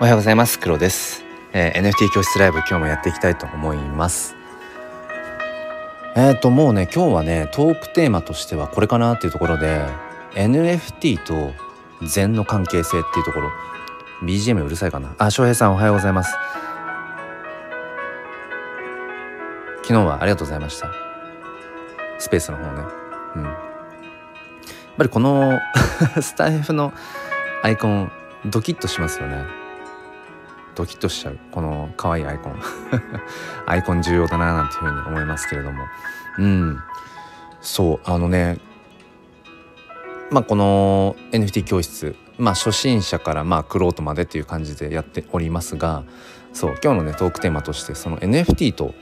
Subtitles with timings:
[0.00, 0.58] おはようございます。
[0.58, 4.34] 黒です、えー、NFT 教室ライブ今日もやっていきたいと思います。
[6.16, 9.86] えっ、ー、ともうね今日はねトークテーマとしてはこれかなっていうところで
[10.34, 11.52] NFT と
[12.04, 13.50] 禅の関係性っていうところ。
[14.24, 15.14] BGM うるさいかな？
[15.18, 16.34] あ翔平さんおはようございます。
[19.82, 20.90] 昨日はありがとうございました。
[22.18, 22.84] スペースの方ね。
[23.36, 23.42] うん。
[23.44, 23.54] やっ
[24.96, 25.58] ぱりこの
[26.20, 26.92] スタイフの
[27.62, 28.12] アイコン
[28.46, 29.61] ドキッとしますよね。
[30.74, 31.38] ドキッとしちゃう。
[31.50, 32.60] この可愛いアイコン。
[33.66, 35.84] アイコン重要だななんていうふうに思いますけれども。
[36.38, 36.78] うん。
[37.62, 38.58] そうあのね
[40.30, 46.02] まあこの NFT 教室まあ初心者からまあクロートまでっていう感じでやっておりますが
[46.52, 48.94] そう今日のねトークテーマとしてその NFT と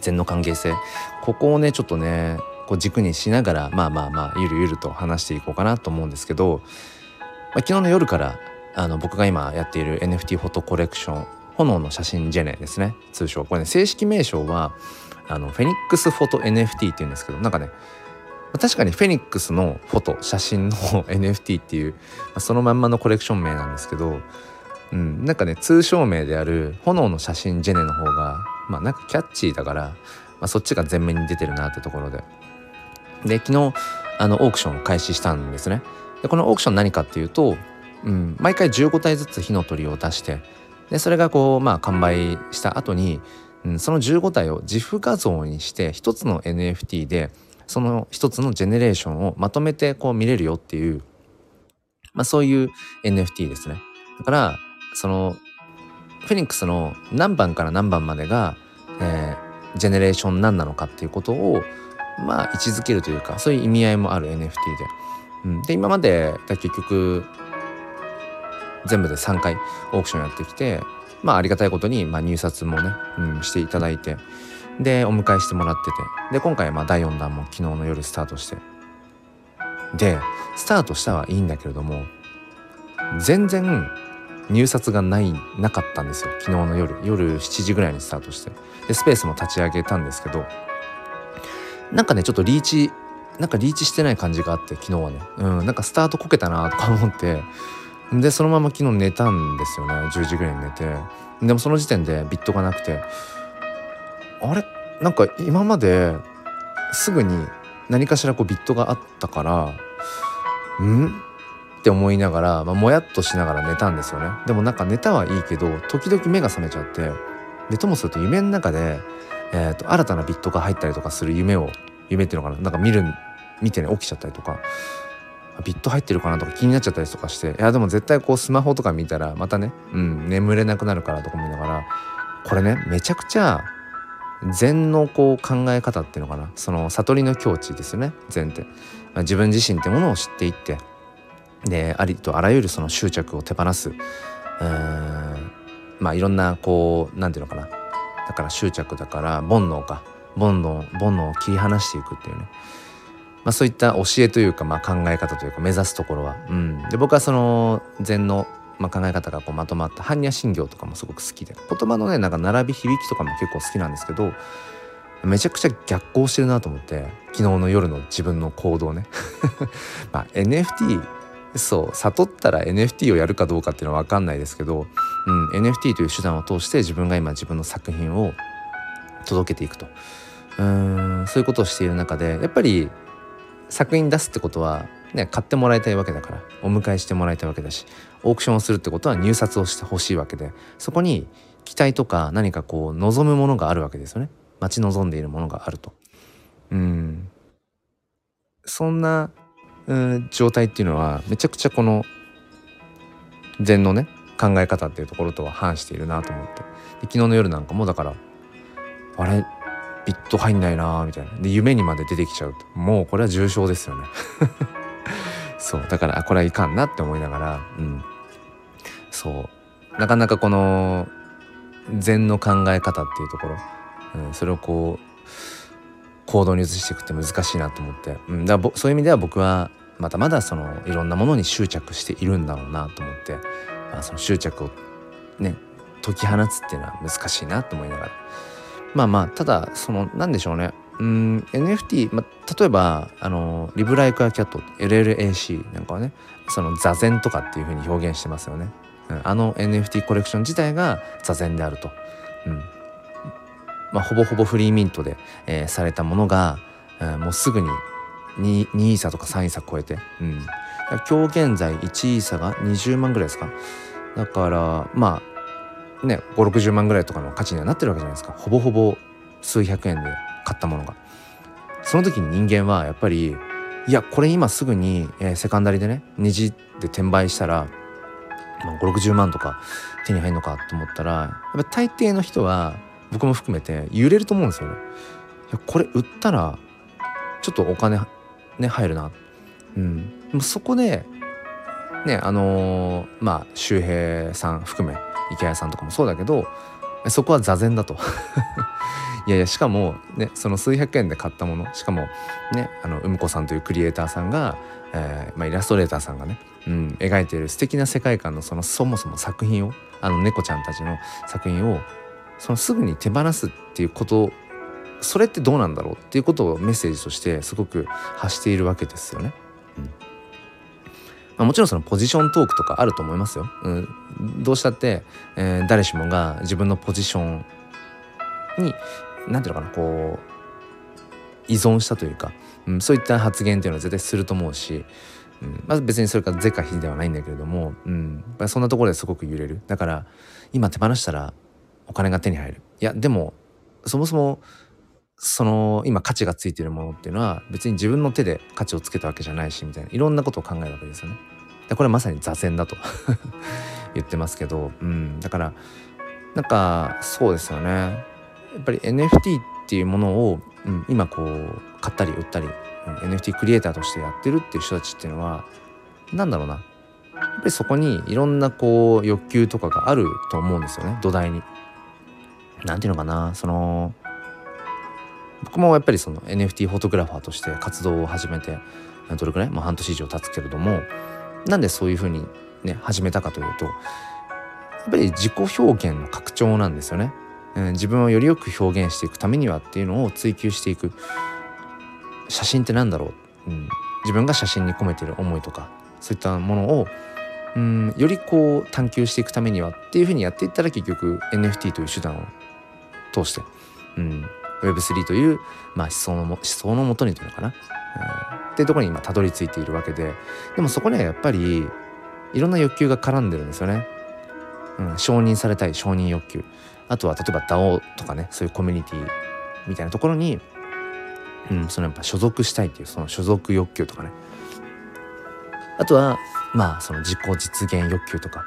[0.00, 0.74] 禅の関係性
[1.22, 2.36] ここをねちょっとね
[2.66, 8.38] こう軸にしながらまあまあまあゆるゆると話していこうかなと思うんですけど、まあ、昨日の夜から
[8.74, 12.94] あの僕が今やっている NFT フォトコレクション炎の写真ジェネですね。
[13.12, 13.44] 通称。
[13.44, 14.72] これね正式名称は
[15.28, 17.70] あのフェニックスフォト NFT っていうんですけどなんかね
[18.60, 20.76] 確かにフェニックスのフォト写真の
[21.08, 21.98] NFT っていう、ま
[22.36, 24.20] あ、そのまんまのコレクション名なんですけど、
[24.92, 29.94] うん、なんかね通称名である炎の写真ジェネの方がまあなんかキャッチーだから、ま
[30.42, 32.22] あ、そっちが前面に出てるなってところで。
[33.24, 33.72] で昨日
[34.18, 35.80] あのオークションを開始したんですね。
[36.22, 37.56] でこのオークション何かっていうと
[38.04, 40.40] うん、毎回15体ずつ火の鳥を出して
[40.90, 43.20] でそれがこうまあ完売した後に、
[43.64, 47.30] うん、その15体を自負画像にして一つの NFT で
[47.66, 51.02] その一つのジェネレーションをまとめてこう見れるよっていう、
[52.12, 52.68] まあ、そういう
[53.04, 53.76] NFT ですね。
[54.18, 54.58] だから
[54.94, 55.36] その
[56.20, 58.56] フェニックスの何番から何番までが、
[59.00, 61.62] えー、ジェネレーション何なのかっていうことを
[62.26, 64.52] まあ位置づけるというかそういう意味合いもある NFT で。
[65.44, 67.24] うん、で今まで結局
[68.86, 69.56] 全部で3回
[69.92, 70.80] オークションやってきて
[71.22, 74.16] まあありがたいことに、まあ、入札もね、うん、していただいて
[74.80, 75.96] でお迎えしてもらってて
[76.32, 78.56] で今回まあ第4弾も昨日の夜スタートして
[79.96, 80.18] で
[80.56, 82.04] スタートしたはいいんだけれども
[83.18, 83.88] 全然
[84.50, 88.50] 入札がないなかったんですよ昨日の夜夜7時ぐらいにスタートして。
[88.88, 90.44] でスペースも立ち上げたんですけど
[91.92, 92.90] なんかねちょっとリーチ
[93.38, 95.20] なんかリーチしてない感じがあって昨日はね。
[95.38, 97.42] うんなんかスタートこけたなとか思って
[98.20, 99.94] でそのまま昨日寝たんですよね。
[100.08, 100.94] 10時ぐらいに寝て。
[101.40, 103.00] でもその時点でビットがなくて。
[104.42, 104.64] あれ？
[105.00, 106.14] なんか今まで
[106.92, 107.46] すぐに
[107.88, 111.06] 何かしらこうビットがあったからん？
[111.06, 114.28] って思いながら、まあ、もやっとしながら寝たんですよね。
[114.46, 117.10] でもなんか寝たはいいけど時々目が覚めちゃって
[117.70, 119.00] でともすると夢の中で、
[119.52, 121.70] えーと、新たなビットが入ったりとかする夢を
[122.08, 122.62] 夢っていうのかな？
[122.62, 123.04] なんか見る
[123.60, 124.60] 見てね起きちゃったりとか。
[125.64, 127.50] ビット入ってるかなとか気になっちゃったりとかして。
[127.50, 131.82] いやでも絶対こうスマホとか見たらまたね、うん、眠れなくなるからとか思いながら。
[132.44, 133.62] これねめちゃくちゃ
[134.58, 136.50] 禅のこう考え方っていうのかな。
[136.56, 138.12] その悟りの境地ですよね。
[138.28, 138.68] 禅って、ま
[139.16, 140.78] あ、自分自身ってものを知っていって。
[141.64, 143.90] でありとあらゆるその執着を手放す。
[143.90, 143.96] うん
[146.00, 147.68] まあいろんなこう何て言うのかな。
[148.26, 150.02] だから執着だから煩悩か。
[150.36, 152.48] 煩悩煩悩を切り離していくっていうね。
[153.44, 158.46] まあ、そういった教えというか、まあ、考え方というか目指すところは、うん、で僕はその禅の、
[158.78, 161.54] まあ、考え方がこうまとまった般若心経とかもすごく好きで。
[161.68, 164.32] 言葉のねなんか並び響きとかも結構好きなんですけど
[165.24, 169.06] めちゃくちゃ逆行してるなと思って昨日の夜の自分の行動ね。
[170.12, 171.02] まあ NFT
[171.54, 174.86] そう悟ったら NFT をやるかどうかっていうのは分かんないですけど、
[175.26, 178.32] うん、NFT という手段を通して自分が今自分の作品を
[179.26, 179.86] 届けていくと。
[180.58, 182.90] うんそういうことをしている中でやっぱり
[183.72, 187.86] 作品出すってことはね買ってもらいたいわけだからお迎えしてもらいたいわけだし
[188.22, 191.26] オークションをするってことは入札をしてほしいわけでそこに
[191.64, 194.28] 期待とか何かこう望むものがあるわけですよね。
[194.60, 195.94] 待ち望んでいるものがあると。
[196.70, 197.28] うん。
[198.64, 199.30] そんな、
[199.86, 202.04] うん、状態っていうのはめちゃくちゃこの
[203.60, 204.06] 禅のね
[204.38, 206.62] 考え方っていうところとは反しているなと思って。
[206.62, 206.64] で
[207.02, 208.14] 昨日の夜なんかもだから
[209.16, 209.46] あれ
[210.06, 211.30] ビット入んないなみたいな。
[211.40, 212.78] で夢にまで出てきちゃうと。
[212.78, 214.06] もうこれは重症ですよね。
[215.58, 215.86] そう。
[215.88, 218.02] だからあこれはいかんなって思いながらうん。
[219.10, 219.98] そう。
[219.98, 221.06] なかなかこの
[221.98, 223.56] 禅の考え方っていうところ、
[224.26, 225.22] うん、それをこう
[226.26, 233.34] 行動に移していくって難しいなと思って、うん、だからそういう意味では僕はまだまだそのいろんなものに執着しているんだろうなと思って、
[233.92, 234.70] まあ、その執着を
[235.38, 235.56] ね
[236.02, 238.21] 解き放つっていうのは難しいなと思いながら。
[238.94, 240.72] まあまあただその何でしょうね。
[240.98, 246.12] うん NFT、まあ、例えばあのリブライクアキャット LLAC なんかはね
[246.48, 248.70] その座禅とかっていうふうに表現してますよね。
[249.08, 251.90] うん、あの NFT コレクション自体が座禅であると。
[252.46, 252.62] うん。
[253.92, 255.16] まあ、ほぼほぼフリーミントで、
[255.46, 256.58] えー、されたものが、
[257.00, 257.68] えー、もうすぐに
[258.38, 260.46] 2, 2イーサとか3イーサ超えて、うん、
[261.08, 263.48] 今日現在1イーサが20万ぐらいですか。
[264.16, 265.31] だからまあ
[266.04, 268.96] ね560万ぐらいとかの価値にはなってるわけじゃないですかほぼほぼ
[269.40, 270.02] 数百円で
[270.44, 270.94] 買ったものが
[271.82, 273.36] その時に人間はやっぱり
[273.88, 277.66] いやこれ今すぐに、えー、セカンダリでね虹で転売したら、
[278.64, 279.60] まあ、560万とか
[280.06, 282.74] 手に入るのかと思ったらやっぱ大抵の人は
[283.10, 284.76] 僕も含めて揺れると思うんですよね。
[285.50, 286.58] いやこれ売ったら
[287.42, 288.00] ちょっとお金
[288.58, 289.10] ね入るな。
[289.76, 291.04] うん、でもそこで
[292.06, 294.96] ねあのー、まあ周平さん含め
[295.32, 296.46] 池谷さんとかもそうだけど
[297.08, 297.96] そこは座禅だと
[299.26, 302.08] いやいやしかもねその数百円で買ったものしかも
[302.52, 304.56] ねあのうんこさんというクリエイターさんが、
[304.92, 311.80] えーまあ、イラストレーターさんがね、うん、描いている素敵な世界観のそのそもそも作品をあの猫ちゃんたちの作品を
[312.38, 314.32] そのすぐに手放すっていうこと
[315.00, 319.32] それってどうなんだろうっていうことをメッセージとしてすごく発しているわけですよね。
[321.36, 323.50] まあ、もちろんそのポジショントークとかあると思いますよ。
[323.62, 323.88] うん、
[324.42, 325.02] どうしたって、
[325.36, 327.44] えー、誰しもが自分のポジション
[328.58, 328.74] に
[329.28, 330.18] 何ていうのかなこ
[331.48, 332.32] う依存したというか、
[332.66, 339.60] うん、そういった発言っていうのは絶対すると思うし、うんまず別にそれから是か非ではないんだけれども、うん、そんなところですごく揺れる。
[339.66, 340.06] だから
[340.52, 341.34] 今手放したら
[341.88, 342.62] お金が手に入る。
[342.80, 343.34] いやでも
[343.84, 344.40] そもそも
[345.24, 351.16] その今価値がついてるものっていうのは別に自分の手で価値をつけたわけじゃないしみたいないろんなことを考えるわけですよね。
[351.68, 352.74] でこれまさに座禅だと
[353.94, 355.52] 言ってますけど、うん、だから
[356.34, 358.04] なんかそうですよね。
[358.52, 359.10] やっぱり NFT っ
[359.68, 362.48] ていうものを、うん、今こう買ったり売ったり、
[362.88, 365.44] うん、NFT クリエイターとしてやってるっていう人たちっていうのは
[366.12, 366.54] 何だろうな。
[366.54, 366.62] やっ
[367.36, 370.98] ぱりそこにいろんなこう欲求とかがあると思うんですよね。
[371.00, 371.44] 土台に。
[372.64, 373.36] なんていうのかな。
[373.36, 373.94] その
[375.44, 378.58] 僕もやっぱりその NFT フォトグラファーとして活動を始めて
[379.16, 380.80] どれくらい、まあ、半年以上経つけれども
[381.46, 382.24] なんでそういうふうに
[382.62, 387.12] ね始めたかというとやっぱり自己表現の拡張なんですよね、
[387.54, 390.92] うん、自分をよりよく表現していくためにはっていうのを追求していく。
[392.32, 393.12] 写真ってなんだろ
[393.46, 393.68] う、うん、
[394.04, 395.68] 自分が写真に込めてる思いとか
[396.00, 396.86] そういったものを
[397.54, 402.22] うんよりこう探求していくためにはっていうふうにやっていったら結局 NFT という手段を
[403.12, 403.42] 通して、
[403.98, 404.24] うん、
[404.62, 405.40] Web3 という、
[405.74, 407.52] まあ、思想のも思想のもとにというのかな、うん、
[408.52, 410.14] っていうところに今たどり着いているわけで。
[410.56, 411.66] でもそこにはやっぱり
[412.32, 413.86] いろんな欲求が絡んでるんですよね。
[414.78, 416.44] うん、承認されたい承認欲求。
[416.88, 419.08] あとは例えば DAO とかねそういうコミュニティ
[419.66, 420.40] みたいなところに、
[421.50, 424.10] うん、そのやっぱ所属したいっていうその所属欲求とかね。
[425.78, 426.18] あとは
[426.54, 428.44] まあその自己実現欲求とか、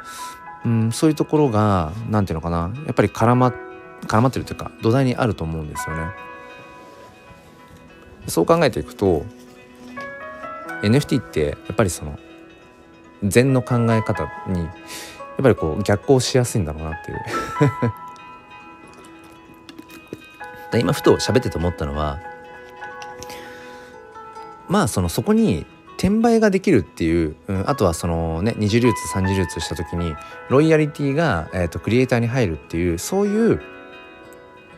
[0.63, 2.71] うん、そういうところが何ていうのかな。
[2.85, 3.65] やっぱり絡まって
[4.07, 6.03] 絡まってるというか土台にあると思うんですよね。
[8.27, 9.23] そう考えていくと
[10.81, 12.17] NFT ってやっぱりその
[13.23, 17.19] 禅の考え方にやっぱりこう逆行しやすいんだろうなっていう
[20.79, 22.19] 今ふと喋ってて思ったのは
[24.67, 25.65] まあそのそこに
[25.97, 30.15] 転売ができるっていう、うん、あとはそのね二次流通三次流通した時に
[30.49, 33.61] ロイヤリティが、えーと、クリエイターに入るっていうそういう、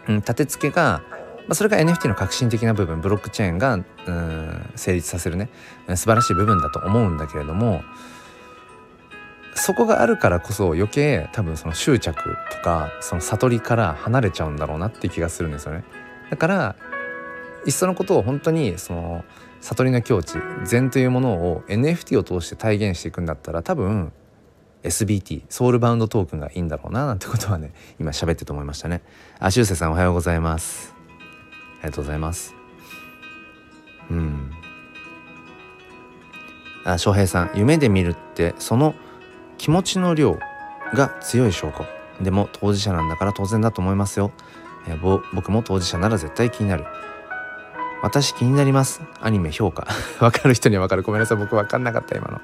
[0.07, 3.77] うん、立て付けが、まあ、それが NFT の革新的な部分ブロックチェーンが、う
[4.11, 5.49] ん、成立させるね
[5.89, 7.81] 素晴らしい部分だと思うんだけれども
[9.57, 15.83] そこがあるからこそ余計多分その執着とかその悟りから離れちゃうんだろうなって気がするんですよね。
[16.29, 16.75] だから
[17.65, 19.25] いっそのことを本当にその
[19.61, 24.13] 悟りの境地禅というものを NFT を通して体現していくんだったら多分
[24.87, 29.01] SBT ソウルバウンドトークンがいいんだろうななんてことはね 今喋ってと思いましたね。
[29.39, 30.93] あしゅうせさんおはようございます。
[31.81, 32.55] ありがとうございます。
[34.09, 34.51] うん。
[36.85, 38.95] あ翔平さん夢で見るってその
[39.57, 40.39] 気持ちの量
[40.93, 41.85] が強い証拠。
[42.21, 44.31] でも当事者なんだから当然だと思いますよ、
[44.87, 46.85] えー、僕も当事者なら絶対気になる。
[48.01, 49.01] 私気になります。
[49.21, 49.87] アニメ評価。
[50.23, 51.03] わかる人にはわかる。
[51.03, 51.37] ごめんなさい。
[51.37, 52.41] 僕わかんなかった今の。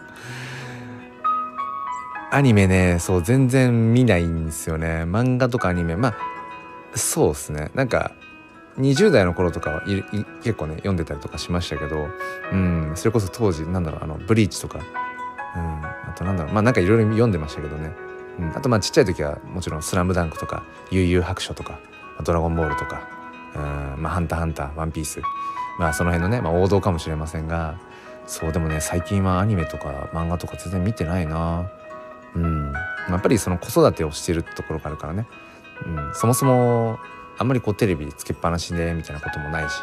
[2.34, 5.04] アニメねそう全然見ないんですよね。
[5.04, 5.96] 漫画とかアニメ。
[5.96, 7.70] まあそうっすね。
[7.76, 8.12] なんか
[8.80, 9.84] 20代の頃とかは
[10.42, 12.08] 結構ね読んでたりとかしましたけど
[12.52, 17.92] うんそれこそ当時なんだろうあのブリーチとかうんあとなんだろうまあなんかいろいろ読んでましたけどね、
[18.40, 21.78] うん、あとまあちっちゃい時はもちろん「スラムダンクとか「悠々白書」とか
[22.26, 23.08] 「ドラゴンボール」とか
[23.56, 25.22] うんまあ「ハンターハンター」「ワンピース」
[25.78, 27.76] まあその辺のね、まあ、王道かもしれませんが
[28.26, 31.70] そうでもね最近はアニメとか漫画とか全然見てないな。
[32.36, 32.74] うん。
[33.10, 35.28] やっぱりその子育てをしているところがあるからね、
[35.86, 37.00] うん、そもそも
[37.38, 39.76] あんまりこうテレビつけっぱなしでみたいなこともないし。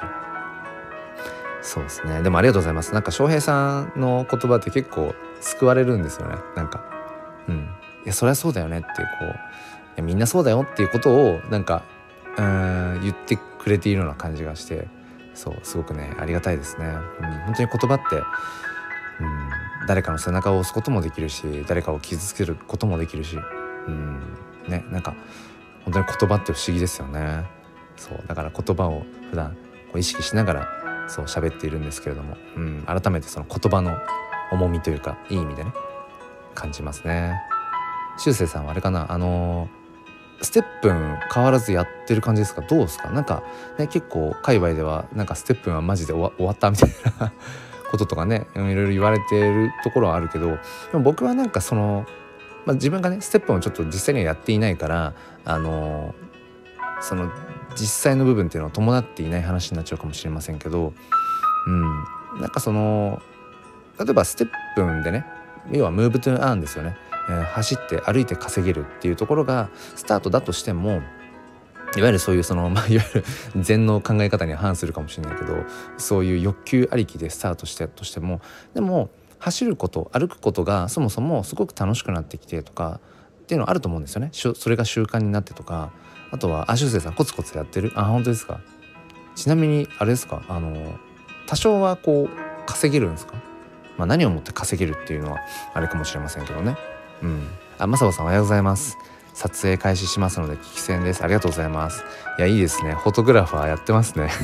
[1.62, 2.22] そうですね。
[2.22, 2.94] でもありがとうございます。
[2.94, 6.36] なんか翔平さんの言葉って結構救われるんですよね。
[6.56, 6.82] なんか。
[7.48, 7.68] うん。
[8.04, 9.08] いやそりゃそうだよねってこ
[9.98, 10.02] う。
[10.02, 11.82] みんなそうだよっていうことをなんか
[12.38, 14.88] うん言ってくれているような感じがして。
[15.32, 16.92] そうすごくねありがたいですね、うん、
[17.46, 19.50] 本当に言葉って、うん、
[19.90, 23.36] 誰かの背中を押すこともできるし誰かを傷つけることもできるし、
[23.88, 24.20] うん、
[24.68, 25.16] ねなんか
[25.84, 27.44] 本当に言葉って不思議ですよね。
[27.96, 29.56] そうだから言葉を普段
[29.90, 30.68] こう意識しながら
[31.08, 33.98] そう喋っているんですけれども、うん、改めてその言葉の
[34.52, 35.72] 重みというかいい意味でね
[36.54, 37.40] 感じますね。
[38.16, 42.60] しゅうせいさんはあれかなあのー、ステップン変わらずやってる感じですか？
[42.60, 43.10] どうですか？
[43.10, 43.42] なんか
[43.76, 47.32] ね結構界隈ではなんかステップンはマジで終わったみたいな。
[47.90, 50.56] こととかねいろいろ言われてるところはあるけどで
[50.94, 52.06] も僕はなんかその、
[52.64, 56.14] まあ、自分がねステップをちょっと実際にはやっていないからあの、
[57.00, 57.30] その
[57.74, 60.92] 実際の部分っていうのは伴っていない話になっちゃうかもしれませんけど
[61.66, 61.82] うん
[62.40, 63.20] なんかその
[63.98, 65.24] 例えばステップでね
[65.70, 66.96] 要は Move to Earn ですよね、
[67.28, 71.02] えー、走って歩いて稼げるっていうところがスタートだとしても
[71.96, 73.24] いわゆるそういうその、 まあ、いわゆる
[73.56, 75.64] 禅の考え方に反するかもしれないけど
[75.98, 78.40] そういう欲求ありきでスタートしてとしても
[78.74, 83.00] でも走ること歩くことがそもそもすごく楽しくなってきてとか
[83.42, 84.30] っていうのはあると思うんですよね。
[84.32, 85.90] それが習慣になってとか
[86.30, 87.90] あとはあしゅうせいさんコツコツやってる？
[87.96, 88.60] あ本当ですか？
[89.34, 90.42] ちなみにあれですか？
[90.48, 90.98] あの
[91.46, 93.34] 多少はこう稼げるんですか？
[93.96, 95.38] まあ何をもって稼げるっていうのは
[95.74, 96.76] あれかもしれませんけどね。
[97.22, 97.48] うん。
[97.78, 98.96] あまさこさんおはようございます。
[99.34, 101.22] 撮影開始しますので聞き戦です。
[101.22, 102.04] ありがとうございます。
[102.38, 102.94] いやいいですね。
[102.94, 104.30] フォトグラファーやってますね。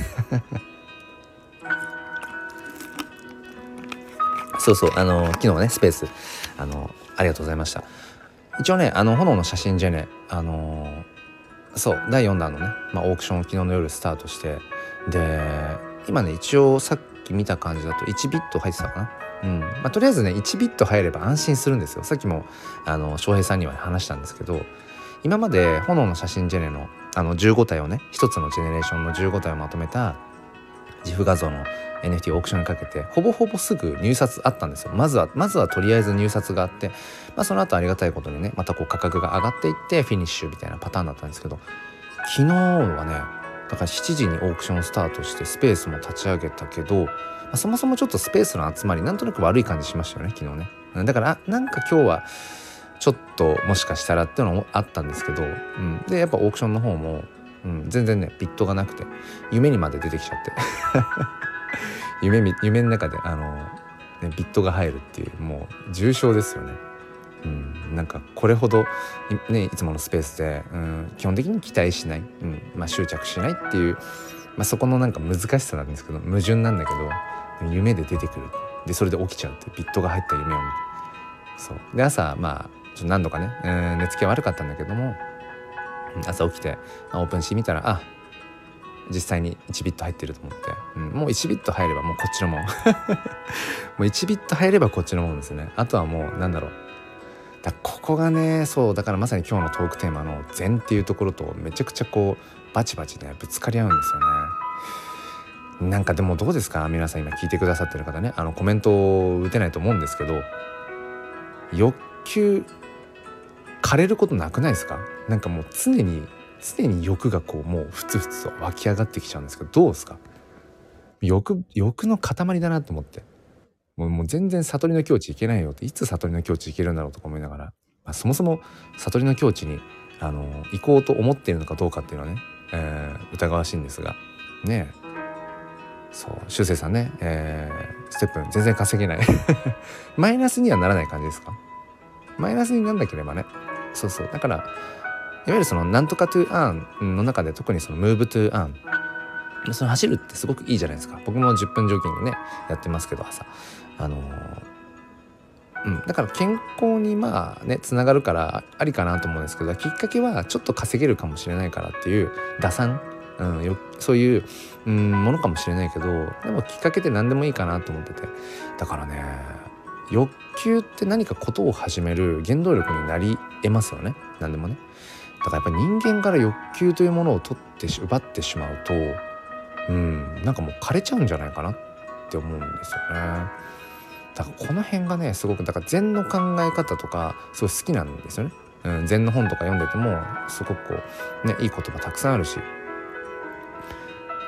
[4.58, 6.06] そうそうあの昨日ねスペース
[6.58, 7.84] あのありがとうございました。
[8.58, 11.04] 一応ねあの炎の写真じゃねあの
[11.74, 14.58] そう第4弾のね、まあ、オークション昨日の夜スタートして
[15.10, 15.40] で
[16.08, 19.25] 今ね一応さっき見た感じだと1ビット入ってたかな。
[19.46, 19.60] うん。
[19.60, 22.04] まあ、とりあえずね1ビット入れば安心するんですよ。
[22.04, 22.44] さっきも
[22.84, 24.60] あの翔平さんには話したんですけど
[25.22, 30.16] 今まで炎の写真ジェネのあの15体をね一つのジェネレーションの15体をまとめた
[31.04, 31.64] 自負画像の
[32.02, 34.92] NFT オークションにかけてほぼほぼすぐ入札あったんですよ。
[34.94, 36.88] まずはまずはとりあえず入札があって、
[37.36, 41.58] まあ、その後ありがたいことにねまたこう価格が上がっていってフィニッシュみたいなパターンだったんですけど
[42.34, 47.08] 昨日はねだから7時にオークションスタートしてスペースも立ち上げたけど、
[47.56, 51.04] そもそもちょっとスペースの集まりなんとなく悪い感じしましたよね昨日ね。
[51.04, 52.24] だからなんか今日は
[52.98, 57.24] ちょっともしかしたらっていうのもあったんですけど、うん、でやっぱオークションの方も、
[57.64, 59.04] うん、全然ねビットがなくて
[59.52, 60.52] 夢にまで出てきちゃって。
[62.22, 63.54] 夢夢の中であの、
[64.22, 66.72] ね、ビットが入るっていうもう重症ですよね。
[67.44, 68.84] うん、なんかこれほど
[69.48, 72.62] い,、ね、いつものスペースで、うん、基本的に期待しない、うん。
[72.74, 73.94] まあ、執着しないっていう、
[74.56, 76.98] まあ、そこのなんか難しさなんですけど矛盾なんだけど
[77.62, 78.46] 夢で出てくる。
[78.86, 80.86] でそれで起きちゃうってビットが入った夢を見て。
[81.58, 81.78] そう。
[81.94, 85.14] で朝まあ何度かね、うん、寝つきは悪かったんだけども
[86.26, 86.78] 朝起きて、
[87.12, 88.00] オープンしてみたらあ
[89.10, 92.60] 実際に1ビット入ってると思って、うん、もう1ビット入ればもうこっちのもん。
[92.64, 92.66] も
[94.00, 95.70] う1ビット入ればこっちのもんですね。
[95.76, 96.72] あとはもうなんだろう。
[97.62, 104.26] だここがねそうだからまさに今日のトークテーマの「禅」っていうところとめちゃくちゃこうバチバチねぶつかり合うんですよね。
[105.80, 106.88] なんかでもどうですか？
[106.88, 108.32] 皆さん今聞いてくださってる方ね。
[108.36, 110.42] あのコメントを打てないと思うんですけど
[111.72, 112.64] 欲求
[113.82, 114.98] 枯れることなくないですか？
[115.28, 116.26] なんかもう常に
[116.60, 120.18] 常に欲がこうもうふつふつと湧き上がってきちゃうんですけどどうですか？
[121.20, 123.22] 欲欲の塊だなと思って。
[123.96, 127.64] もうもう全然悟りの境地行けないよっていつ悟りの境地行けるんだろうとか思いながら、
[128.04, 128.60] まあ、そもそも
[128.98, 129.80] 悟りの境地に
[130.20, 132.38] あの行こうと思っているのかどうかっていうのはね、
[132.74, 134.14] えー、疑わしいんですが。
[134.64, 135.05] ねえ。
[136.16, 139.18] そう修正さんね、えー、ステップ全然稼げない。
[140.16, 141.52] マイナスにはならない感じですか？
[142.38, 143.44] マイナスになんなければね。
[143.92, 144.30] そうそう。
[144.32, 144.64] だからいわ
[145.48, 148.74] ゆるそのなんとか to earn の中で特にその move to earn。
[149.74, 151.20] その走るってすごくいいじゃないですか。
[151.26, 152.32] 僕も10分ジョギングね
[152.70, 153.44] やってますけど朝。
[153.98, 154.16] あの
[155.84, 163.00] うん、だから健康にまあねつながるからありかなと思うんですけどきっかけはちょっと稼げるかもしれないからっていう打算、
[163.38, 164.44] うん、よそういう、
[164.86, 168.22] うん、ものかもしれないけどでもきっかけって何でもいいかなと思ってて。
[168.78, 169.24] だからね
[170.10, 170.30] 欲
[170.62, 174.14] 求って何かことを始める原動力になり得ますよね。
[174.40, 174.76] 何でもね。
[175.44, 178.94] だからやっぱり人間から欲求というものを取って奪ってしまうと
[179.88, 181.76] うんなんかもう枯れちゃうんじゃないかなっ
[182.30, 183.46] て思うんですよね。
[184.34, 188.52] だからこの辺がねすごくだから禅の考え方とかすごい好きなんですよね。
[188.84, 190.16] うん、禅の本とか読んでても
[190.48, 191.02] すごくこ
[191.44, 192.58] うねいい言葉たくさんあるし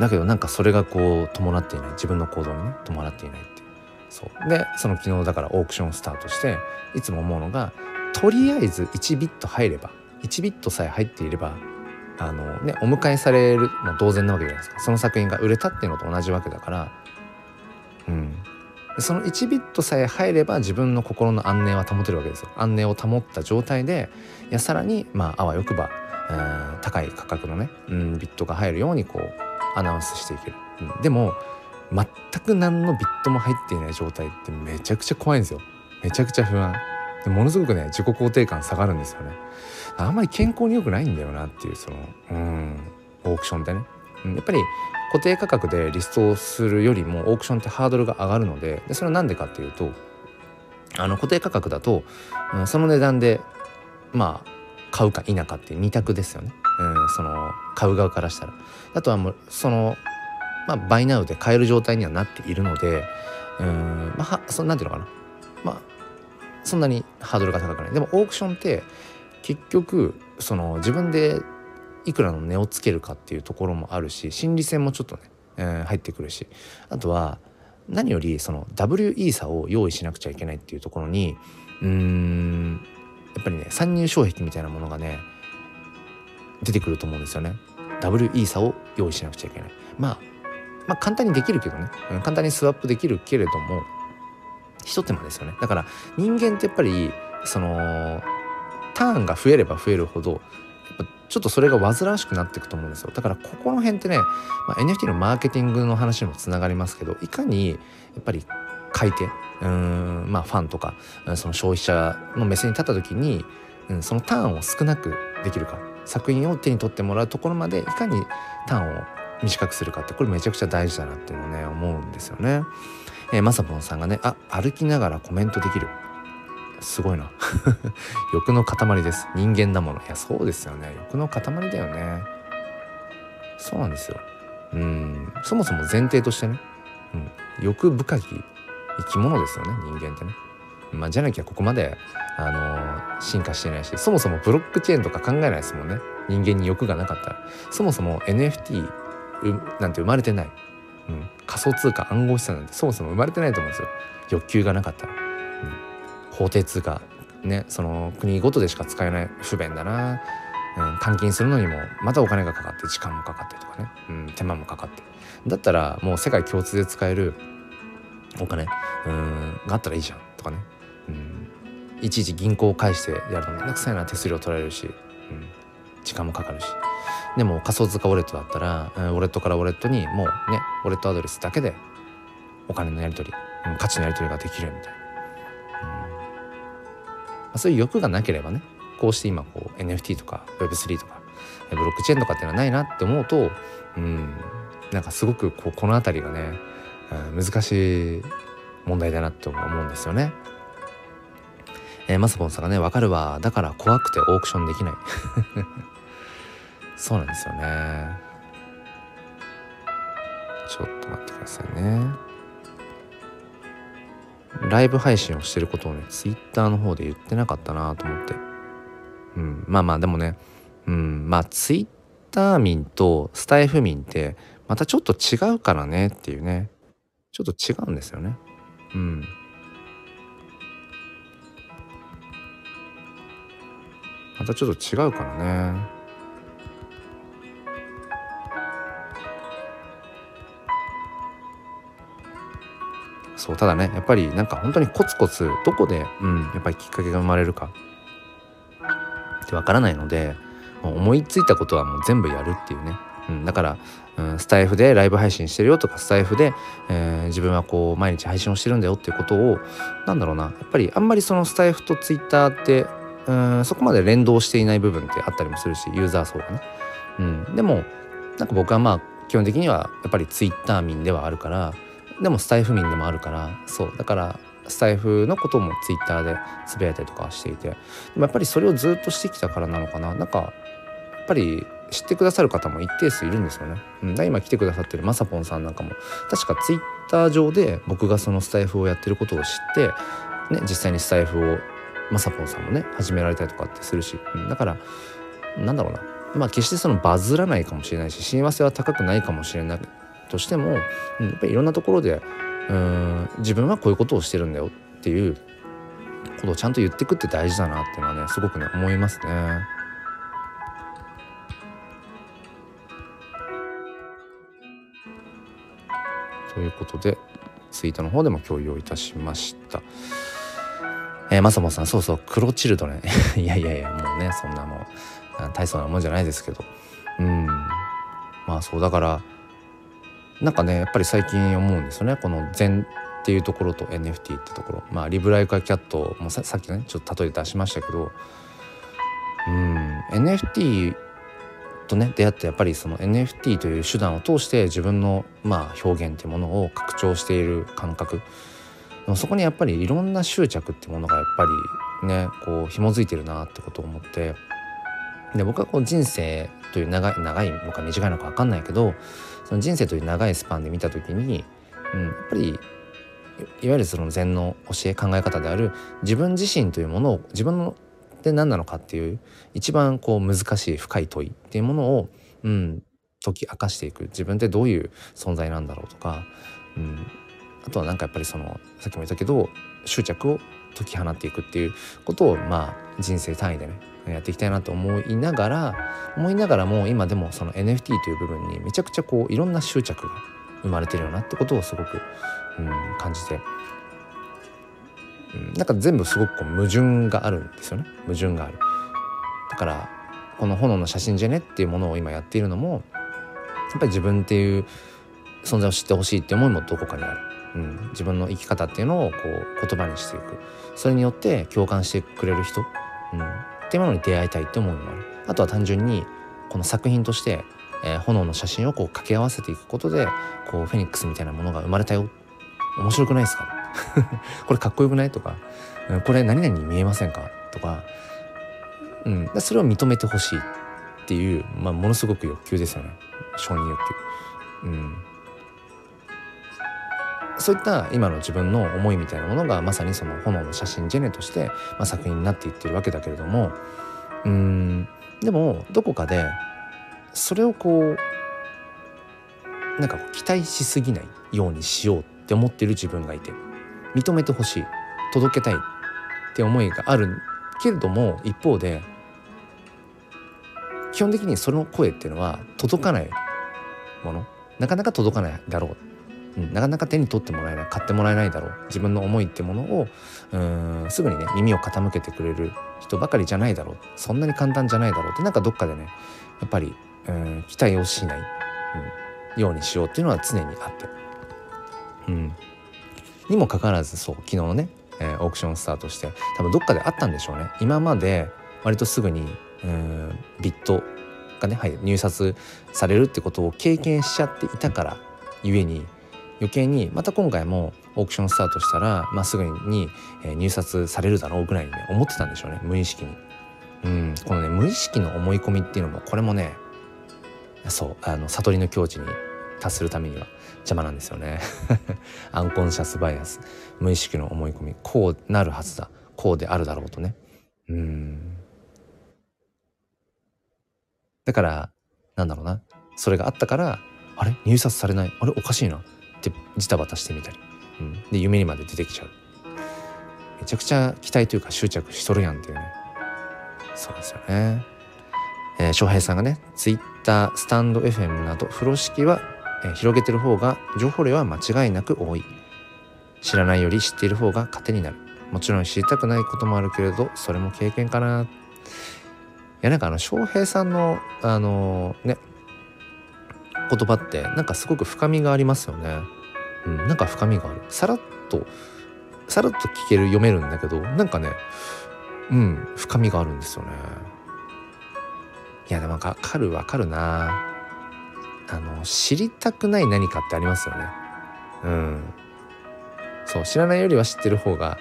[0.01, 1.91] だけどなんかそれがこう伴っていない。
[1.93, 3.67] 自分の行動にね伴っていないっていう。
[4.11, 4.49] そう。
[4.49, 6.57] でその昨日だからオークションスタートして
[6.95, 7.73] いつも思うのが
[8.15, 9.91] とりあえず1ビット入れば
[10.23, 11.57] 1ビットさえ入っていれば
[12.19, 14.81] あのねお迎えされるの同然なわけじゃないですか。
[14.81, 16.93] その作品が売れたっていうのと同じわけだから。
[18.09, 18.35] うん。
[19.01, 22.51] その1ビットさえ入れば自分の心の安寧は保てるわけですよ。
[22.57, 24.09] 安寧を保った状態で
[24.51, 25.89] いやさらにまああわよくば、
[26.83, 29.48] 高い価格のね、うん、ビットが入るようにこう
[29.79, 31.35] アナウンスしていける、うん、でも
[31.93, 32.07] 全
[32.45, 35.61] く何のビットも入っていない状態ってめちゃくちゃ怖いんですよ。
[36.03, 36.75] めちゃくちゃ不安。
[37.25, 39.33] でものすごくね自己肯定感下がるんですよね。
[39.97, 41.97] あんまり健康に良くないんだよなっていうその
[42.31, 42.77] うん
[43.25, 43.85] オークションってね、
[44.25, 44.59] うん、やっぱり
[45.13, 49.91] 固定価格でリストをするよりもオークションってハードルが上がるのででそれは何でかっていうと
[50.99, 52.05] あの固定価格だと、
[52.55, 53.41] うん、その値段で
[54.13, 54.51] まあ
[54.91, 58.53] 買うか否かっていう二択ですよね、うん、その買う側からしたら。
[58.95, 59.97] あとはもうその
[60.67, 63.05] まあバイナウで買える状態にはなっているので
[63.61, 65.09] うんまあそなんていうのかな。
[65.65, 65.81] まあ
[66.65, 67.93] そんなにハードルが高くない。
[67.93, 68.83] でもオークションって
[69.43, 71.41] 結局その自分で
[72.05, 75.23] いくらの値をつけるかっていうところもあるし心理戦もちょっとね、
[75.57, 76.47] えー、入ってくるし。
[76.89, 77.39] あとは
[77.89, 81.37] 何よりその WE 差を用意しなくちゃいけないっていうところに
[81.81, 82.81] うーん
[83.35, 85.19] やっぱりね参入障壁みたいなものがね
[86.63, 87.55] 出てくると思うんですよね。
[88.01, 89.71] WE 差を用意しなくちゃいけない。
[89.99, 90.19] まあ
[90.87, 93.83] まあ簡単にできるけどね、うん、簡単にスワップできるけれども
[94.85, 95.55] 一手間ですよね。
[95.61, 95.87] だから
[96.17, 97.13] 人間ってやっぱり
[97.45, 98.23] その
[98.95, 100.41] ターンが増えれば増えるほど
[101.29, 103.11] ちょっとそれが煩わしくなっていくと思うんですよ。
[103.15, 107.77] だからここの辺ってね、まあ、NFT のマーケティングの話にもつながりますけどいかにや
[108.21, 108.45] っぱり
[108.93, 109.29] 買い手
[109.61, 110.95] うんまあファンとか
[111.37, 113.45] その消費者の目線に立った時に、
[113.91, 115.15] うん、そのターンを少なく
[115.45, 115.79] できるか。
[116.09, 118.23] 作品を手に取ってもらうところまでいかに
[118.67, 119.03] ターンを
[119.43, 122.63] 短くするかってこれめちゃくちゃ大事だなっていうのをね思うんですよね。
[123.33, 125.87] えー、まさぽんさんがねあ歩きながらコメントできる。
[126.81, 127.31] すごいな。
[128.33, 129.29] 欲の塊です。
[129.35, 130.01] 人間だもの。
[130.01, 130.95] いやそうですよね。
[130.97, 132.23] 欲の塊だよね。
[133.59, 134.19] そうなんですよ。
[134.73, 135.33] うん。
[135.43, 136.59] そもそも前提としてね、
[137.15, 137.31] うん、
[137.61, 138.23] 欲深き
[138.99, 139.73] 生き物ですよね。
[139.85, 140.33] 人間ってね。
[140.93, 141.97] まあ、じゃなきゃここまで、
[142.37, 145.99] あの、進化してないしそもそもブロックチェーンとか考えないですもんね。
[146.29, 147.49] 人間に欲がなかったら。
[147.71, 148.89] そもそも NFT
[149.81, 150.51] なんて生まれてない、
[151.09, 153.89] うん、仮想通貨暗号資産なんてそもそも生まれてないと思うんですよ。
[154.31, 155.19] 欲求がなかったら、うん、
[156.31, 157.01] 法定通貨。
[157.43, 157.65] ね。
[157.69, 160.21] その国ごとでしか使えない不便だな、
[160.77, 165.03] うん、換金するのにもまたお金がかかって時間もかかってとかね、うん、手間もかかって。
[165.47, 167.35] だったらもう世界共通で使える
[168.41, 168.67] お金
[169.07, 170.19] うんがあったらいいじゃん。
[170.37, 170.59] とかね、
[171.09, 174.05] うん、いちいち銀行を返してやるとめんどくさいな。
[174.05, 174.93] 手数料取られるし、うん、
[176.05, 176.67] 時間もかかるし。
[177.37, 181.75] でも仮想通貨ウォレットだったら、うんウォレットからウォレットにもうねウォレットアドレスだけで
[182.67, 183.37] お金のやり取り、
[183.71, 184.99] うん、価値のやり取りができるみたいな、
[185.83, 185.89] うん。
[185.89, 188.63] まあ、そういう欲がなければね
[188.99, 191.21] こうして今こう NFT とか Web3 とか
[191.71, 193.51] ブロックチェーンとかっていうのはないなって思うと、
[193.97, 194.35] うん、
[194.93, 196.59] なんかすごくこうこの辺りがね
[197.33, 198.23] うん難しい
[198.85, 200.33] 問題だなと思うんですよね。
[202.09, 203.39] えー、マスボンさんがね「わかるわ。
[203.41, 204.95] だから怖くてオークションできない」
[206.97, 208.29] そうなんですよね。
[210.69, 212.01] ちょっと待ってくださいね。
[214.71, 218.35] ライブ配信をしてることをねツイッターの方で言ってなかったなと思って。
[219.37, 219.65] うん。
[219.69, 220.37] まあまあでもね。
[220.87, 221.29] うん。
[221.29, 221.87] まあツイッ
[222.31, 226.71] ター民とスタイフ民ってまたちょっと違うからねっていうね。
[227.33, 228.37] ちょっと違うんですよね。
[228.95, 229.25] うん。
[234.39, 235.99] またちょっと違うからね。
[243.37, 247.71] そうただねやっぱりなんか本当にコツコツどこで、うん、やっぱりきっかけが生まれるか
[249.45, 250.35] ってわからないので
[250.83, 252.97] 思いついたことはもう全部やるっていうね
[253.29, 253.77] うん、だから、
[254.17, 256.53] うん、スタイフでライブ配信してるよとかスタイフで、
[256.89, 259.59] えー、自分はこう毎日配信をしてるんだよっていうことを
[260.07, 262.87] なんだろうなやっぱりあんまりそのスタイフとツイッターって
[263.29, 266.61] うんそこまで連動していない部分ってあったりもするしユーザー層がね。
[267.19, 267.85] うん、でも
[268.39, 271.75] なんか僕はまあ基本的にはやっぱりツイッター民ではあるから
[272.23, 273.97] でもスタイフ民でもあるからそう。
[273.97, 276.37] だからスタイフのこともツイッターで
[276.67, 277.69] つぶやいたりとかしていて。
[277.69, 277.77] で
[278.17, 280.15] もやっぱりそれをずっとしてきたからなのかな。
[280.15, 280.45] なんかや
[281.25, 283.81] っぱり知ってくださる方も一定数いるんですよね。
[284.03, 285.91] うん、今来てくださってるまさぽんさんなんかも。
[286.31, 289.89] 確かツイッター上で僕がそのスタイフをやってることを知って、
[290.55, 291.59] ね、実際にスタイフを
[292.11, 294.77] まさぽんさんもね始められたりとかってするし、うん、だから
[295.59, 296.01] なんだろうな
[296.35, 299.81] まあ決してそのバズらないかもしれないし親和性は高くないかもしれない
[300.29, 300.79] としても、
[301.21, 302.23] うん、やっぱりいろんなところで
[302.69, 304.67] うん自分はこういうことをしてるんだよ
[304.99, 305.37] っていう
[306.41, 309.61] ことをちゃんと言ってくって大事だなっていうのはねすごくね思いますね。
[316.55, 317.17] ということで
[317.71, 319.81] ツイートの方でも共有をいたしました。
[321.31, 323.03] えー、まさもさんそうそう黒チルドレン。
[323.41, 326.65] いやいやいやもうねそんなもう大層なもんじゃないですけど。
[327.19, 327.47] うん。
[328.47, 329.21] まあそうだから
[330.41, 332.17] なんかねやっぱり最近思うんですよね。
[332.17, 332.87] この禅
[333.21, 334.83] っていうところと NFT ってところ。
[334.91, 338.11] まあリブライカーキャットもさっきねちょっと例え出しましたけど。
[339.47, 340.01] うん。
[340.13, 340.97] NFT
[341.89, 348.21] とね出会ってやっぱりその NFT という手段を通して自分のまあ表現っていうものを拡張している感覚。
[349.09, 351.47] でもそこにやっぱりいろんな執着っていうものがやっぱ
[352.03, 354.35] りねこう紐づいてるなってことを思って。
[355.35, 358.95] で僕はこう人生という長い長いのか短いのか分かんないけど
[359.47, 361.45] その人生という長いスパンで見た時に、
[361.95, 362.59] うん、やっぱりいわ
[363.61, 367.75] ゆるその禅の教え考え方である自分自身というものを自分の
[368.23, 369.21] で何なのかっていう
[369.55, 372.09] 一番こう難しい深い問いっていうものを、
[372.43, 372.83] うん、
[373.25, 374.05] 解き明かしていく。
[374.05, 376.25] 自分ってどういう存在なんだろうとか、
[376.77, 377.07] うん、
[377.69, 379.51] あとはなんかやっぱりそのさっきも言ったけど
[379.85, 380.41] 執着を
[380.75, 385.75] 解き放っていくっていうことをまあ人生単位でねやっていきたいなと思いながら
[386.17, 390.15] 思いながらも今でもその NFT という部分にめちゃくちゃこういろんな執着が
[390.63, 392.01] 生まれてるよなってことをすごく、
[392.59, 393.39] うん、感じて、
[395.35, 398.59] うん、なんか全部すごくこう矛盾があるんですよね矛盾がある。
[399.51, 399.91] だから
[400.39, 404.65] この炎の写真じゃねっていうものを今やっているのもやっぱり自分っていう
[405.45, 407.28] 存在を知ってほしいっていう思いもどこかにある。
[407.55, 409.17] うん、自分の生き方っていうのをこ
[409.63, 410.39] う言葉にしていく。
[410.75, 413.25] それによって共感してくれる人、うん、っ
[413.71, 415.05] ていうものに出会いたいって思いもある。
[415.27, 416.05] あとは単純に
[416.51, 417.45] この作品として、
[417.85, 420.09] えー、炎の写真をこう掛け合わせていくことで
[420.51, 422.09] こうフェニックスみたいなものが生まれたよ。
[422.79, 423.49] 面白くないですか？
[424.47, 425.11] これかっこよくない？
[425.11, 425.37] とか、
[425.91, 427.23] うん、これ何々に見えませんか？
[427.53, 427.83] とか、
[429.05, 430.43] うん、それを認めてほしいっ
[431.07, 432.91] ていう、まあ、ものすごく欲求ですよね。
[433.37, 433.79] 承認欲
[434.63, 434.69] 求。
[434.69, 434.97] うん。
[437.39, 443.53] そういった今の自分の思いみたいなものがまさにその炎の写真ジェネとして、まあ、作品になっていってるわけだけれども
[444.25, 444.89] うん
[445.21, 446.25] でもどこかで
[447.15, 453.33] それをこうなんか期待しすぎないようにしようって思ってる自分がいて
[453.95, 454.65] 認めてほしい
[455.13, 455.57] 届けたいっ
[456.35, 457.21] て思いがある
[457.63, 458.83] けれども一方で
[460.93, 463.11] 基本的にその声っていうのは届かない
[464.05, 464.27] もの。
[464.59, 465.88] なかなか届かないだろう。
[466.39, 468.53] うん、なかなか手に取ってもらえない買ってもらえないだろう。
[468.69, 469.89] 自分の思いってものを
[470.33, 473.77] うんすぐにね耳を傾けてくれる人ばかりじゃないだろう。
[473.97, 475.13] そんなに簡単じゃないだろう。
[475.13, 475.89] ってなんかどっかでね
[476.41, 476.75] やっぱり
[477.09, 478.19] うん期待をしない、
[479.37, 480.87] うん、ようにしようっていうのは常にあって。
[482.09, 482.33] うん、
[483.29, 484.69] にもかかわらずそう昨日のね、
[485.01, 487.51] えー、オークションスタートして多分どっかであったんでしょうね。
[487.61, 488.31] 今まで
[488.65, 489.27] 割とすぐに
[489.65, 490.83] うんビット
[491.41, 492.35] がね、はい、入札
[492.73, 494.97] されるってことを経験しちゃっていたから
[495.43, 495.87] ゆえに
[496.41, 499.89] 余計にまた今回もオークションスタートしたら、まあ、すぐに、
[500.37, 502.61] 入札されるだろうぐらいにね思ってたんでしょうね。
[502.63, 503.11] 無意識に。
[503.85, 504.15] うん。
[504.25, 506.53] このね無意識の思い込みっていうのもこれもね
[507.69, 509.07] そうあの悟りの境地に
[509.61, 510.27] 達するためには
[510.59, 511.41] 邪魔なんですよね。
[512.33, 513.41] アンコンシャスバイアス。
[513.81, 514.77] 無意識の思い込み。
[514.83, 515.91] こうなるはずだ。
[516.17, 517.15] こうであるだろうとね。
[517.69, 518.37] うん。
[521.25, 521.71] だから
[522.17, 522.63] なんだろうな。
[522.97, 523.79] それがあったから
[524.17, 524.35] あれ？
[524.45, 525.13] 入札されない。
[525.21, 525.33] あれ？
[525.37, 525.83] おかしいな。
[526.57, 527.39] ジタバタしてみたり、
[527.81, 529.09] うん、で夢にまで出てきちゃう。
[530.41, 532.61] めちゃくちゃ期待というか執着しとるやんっていうね。
[533.75, 534.65] そうですよね。
[535.61, 539.21] えー、翔平さんがねツイッタースタンド FM など風呂敷は、
[539.65, 542.25] えー、広げてる方が情報量は間違いなく多い。
[543.21, 544.97] 知らないより知っている方が糧になる。
[545.33, 548.23] もちろん知りたくないこともあるけれどそれも経験かな。
[548.23, 548.27] い
[549.61, 552.19] やなんかあの翔平さんのあのー、ね
[553.71, 555.99] 言葉ってなんかすごく深みがありますよね。
[556.67, 557.63] うん、なんか深みがある。
[557.69, 558.47] さらっと
[559.29, 561.31] さらっと聞ける読めるんだけどなんかね
[562.31, 563.71] うん深みがあるんですよね。
[565.71, 567.45] いやでもわかるわかるな。
[568.51, 570.85] あの知りたくない何かってありますよね。
[571.65, 572.01] うん。
[573.27, 574.79] そう知らないよりは知ってる方が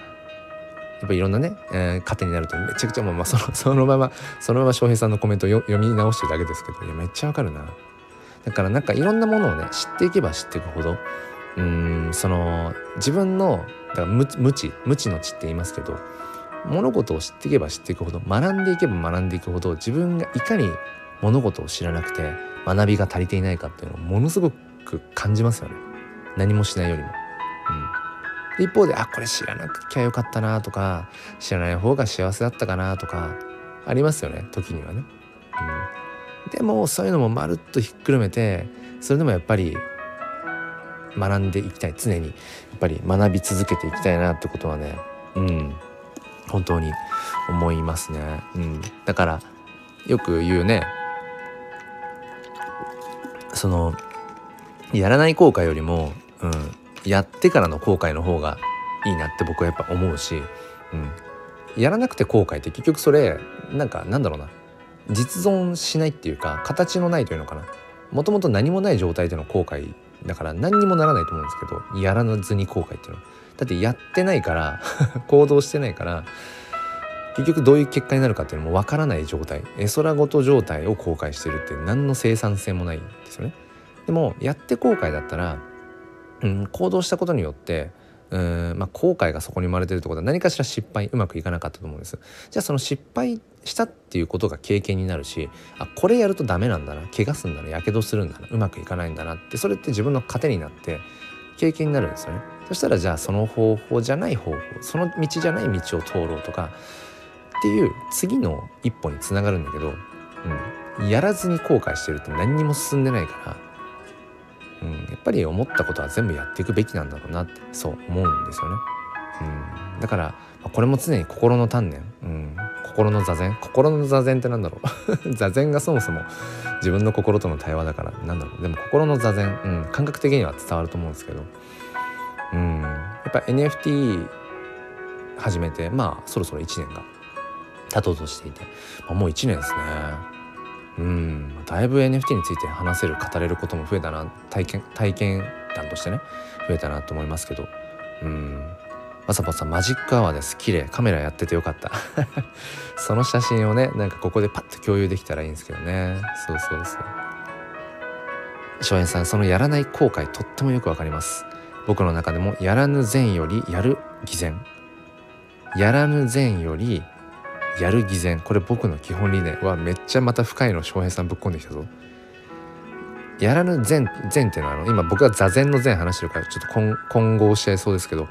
[1.02, 7.65] やっぱいろんなね、えー、糧になるとめちゃくちゃもう、まあ、そのそのままそのまま翔平さんのコメントを読み直してるだけですけどいやめっちゃわかるな。
[8.47, 10.97] だからなんかいろんなものをね知っていけば知っていくほど
[11.57, 15.99] うんその自分のだから無無知無知の知って言いますけど
[16.65, 20.69] 物事を知っていけば知っていくほど学んでいけば学んでいくほど自分がいかに
[21.21, 22.31] 物事を知らなくて
[22.65, 24.51] 学びが足りていないかっていうのをものすご
[24.86, 25.75] く感じますよね
[26.38, 27.10] 何もしないよりも。
[28.60, 33.36] うん、一方であこれ知らなきゃよかったなとか知らない方が幸せだったかなとか
[33.86, 34.99] ありますよね時にはね。
[34.99, 36.07] うん、
[36.51, 38.67] でもそういうのもまるっとひっくるめて
[39.01, 39.75] それでもやっぱり
[41.17, 41.95] 学んでいきたい。
[41.97, 42.33] 常にや
[42.75, 44.97] っぱり学び続けていきたいなってことはね
[45.36, 45.73] うん
[46.47, 46.91] 本当に
[47.49, 48.41] 思いますね。
[48.55, 49.41] うん、だから
[50.07, 50.83] よく言うね
[53.53, 53.93] その
[54.93, 56.51] やらない後悔よりも、うん、
[57.03, 58.57] やってからの後悔の方が
[59.05, 60.41] いいなって僕はやっぱ思うし、
[60.93, 63.38] うん、やらなくて後悔って結局それ
[63.71, 64.49] なんかなんだろうな。
[65.10, 67.65] 実存しないっていうか形のないというのかな。
[68.12, 69.93] もともと何もない状態での後悔
[70.26, 73.17] だから何にもならないと思うんですけどやらずに後悔っていうの。
[73.17, 73.24] は
[73.58, 74.80] だってやってないから
[75.28, 76.24] 行動してないから
[77.36, 79.63] 結局どういう結果になるかっていうのもわからない状態。
[79.78, 83.54] 絵空ごと状態を後悔してるって何の生産性もないんですよね。
[84.08, 85.58] でもやって後悔だったら、
[86.41, 87.91] うん、行動したことによって
[88.30, 92.20] うんまあ、後悔がそこに生まれてるってことは何かしら失敗うまくいかなかったと思うんです。
[92.52, 101.00] じゃあその失敗したっていうことが経験になるしあこれやるとダメなんだな怪我するんだなやけどするんだなうまくいかないんだなってそれって自分の糧になって
[101.58, 102.42] 経験になるんですよね。
[102.68, 106.70] そしたらじゃあその方法じゃない方法その道じゃない道を通ろうとか
[107.60, 109.94] っていう次の一歩につながるんだけど、
[111.00, 113.66] うん、やらずに後悔してるって何にも進んでないから
[114.82, 118.76] うん、やっぱり思ったことは全部やっていくべきなんだろうなってそう思うんですよね。
[119.96, 120.36] うん、だから
[120.74, 123.58] これも常に心の鍛錬、うん、心の座禅。
[123.62, 124.80] 心の座禅ってなんだろ
[125.26, 125.34] う。
[125.34, 126.22] 座禅がそもそも
[126.78, 128.62] 自分の心との対話だからなんだろう。
[128.62, 131.44] でも心の座禅、うん、感覚的には伝わると思うんですけど、
[132.54, 134.28] うん、やっぱ NFT
[135.38, 137.04] 始めてまあそろそろ1年が
[137.90, 138.62] 経とうとしていて、
[139.08, 140.37] まあ、もう1年ですね。
[140.97, 141.65] うん。
[141.65, 145.43] だいぶ NFT について話せる語れることも増えたな体験体験
[145.75, 146.19] 談としてね
[146.67, 147.67] 増えたなと思いますけど。
[148.23, 148.67] うん。
[149.27, 150.57] まさぽさんマジックアワーです。
[150.57, 150.88] 綺麗。
[150.89, 151.91] カメラやっててよかった。
[152.95, 156.21] その写真をねなんかここでパッと共有できたらいいんですけどね。
[156.47, 157.01] そうそうそう。
[158.81, 161.45] 翔平さんそのやらない後悔とってもよくわかります。
[161.88, 164.60] 僕の中でもやらぬ善よりやる偽善。
[165.75, 167.03] やらぬ善より
[167.80, 168.40] やる偽善。
[168.40, 171.86] これ僕の基本理念はめっちゃまた深いの翔平さんぶっ込んできたぞ。
[173.40, 178.28] やらぬ善善っていうのはあの今僕が座禅の善話してるからちょっと混合しちゃいそうですけど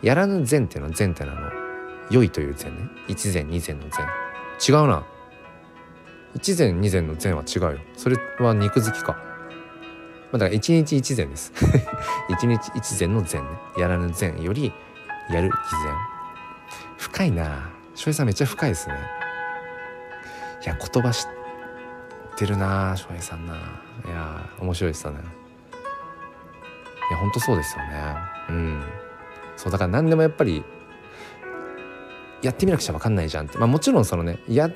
[0.00, 1.50] やらぬ善っていうのは善っていうのはあの
[2.10, 2.88] 良いという善ね。
[3.08, 4.06] 一善二善の善。
[4.68, 5.04] 違うな。
[6.34, 7.78] 一善二善の善は違うよ。
[7.96, 9.12] それは肉付きか。
[10.32, 11.52] まあ、だから一日一善です。
[12.28, 13.48] 一日一善の善ね。
[13.78, 14.72] やらぬ善より
[15.30, 15.94] やる偽善。
[16.98, 17.70] 深いな。
[17.94, 18.94] 翔平さんめっちゃ深いですね。
[20.64, 21.28] いや言葉知っ
[22.36, 23.54] てるな翔平さんな。
[23.54, 23.56] い
[24.08, 25.20] や面白いですよね。
[27.10, 28.16] いやほんとそうですよね。
[28.48, 28.82] うん。
[29.56, 30.64] そうだから何でもやっぱり
[32.42, 33.58] やってみなくちゃ分かんないじゃんって。
[33.58, 34.70] まあもちろんそのねや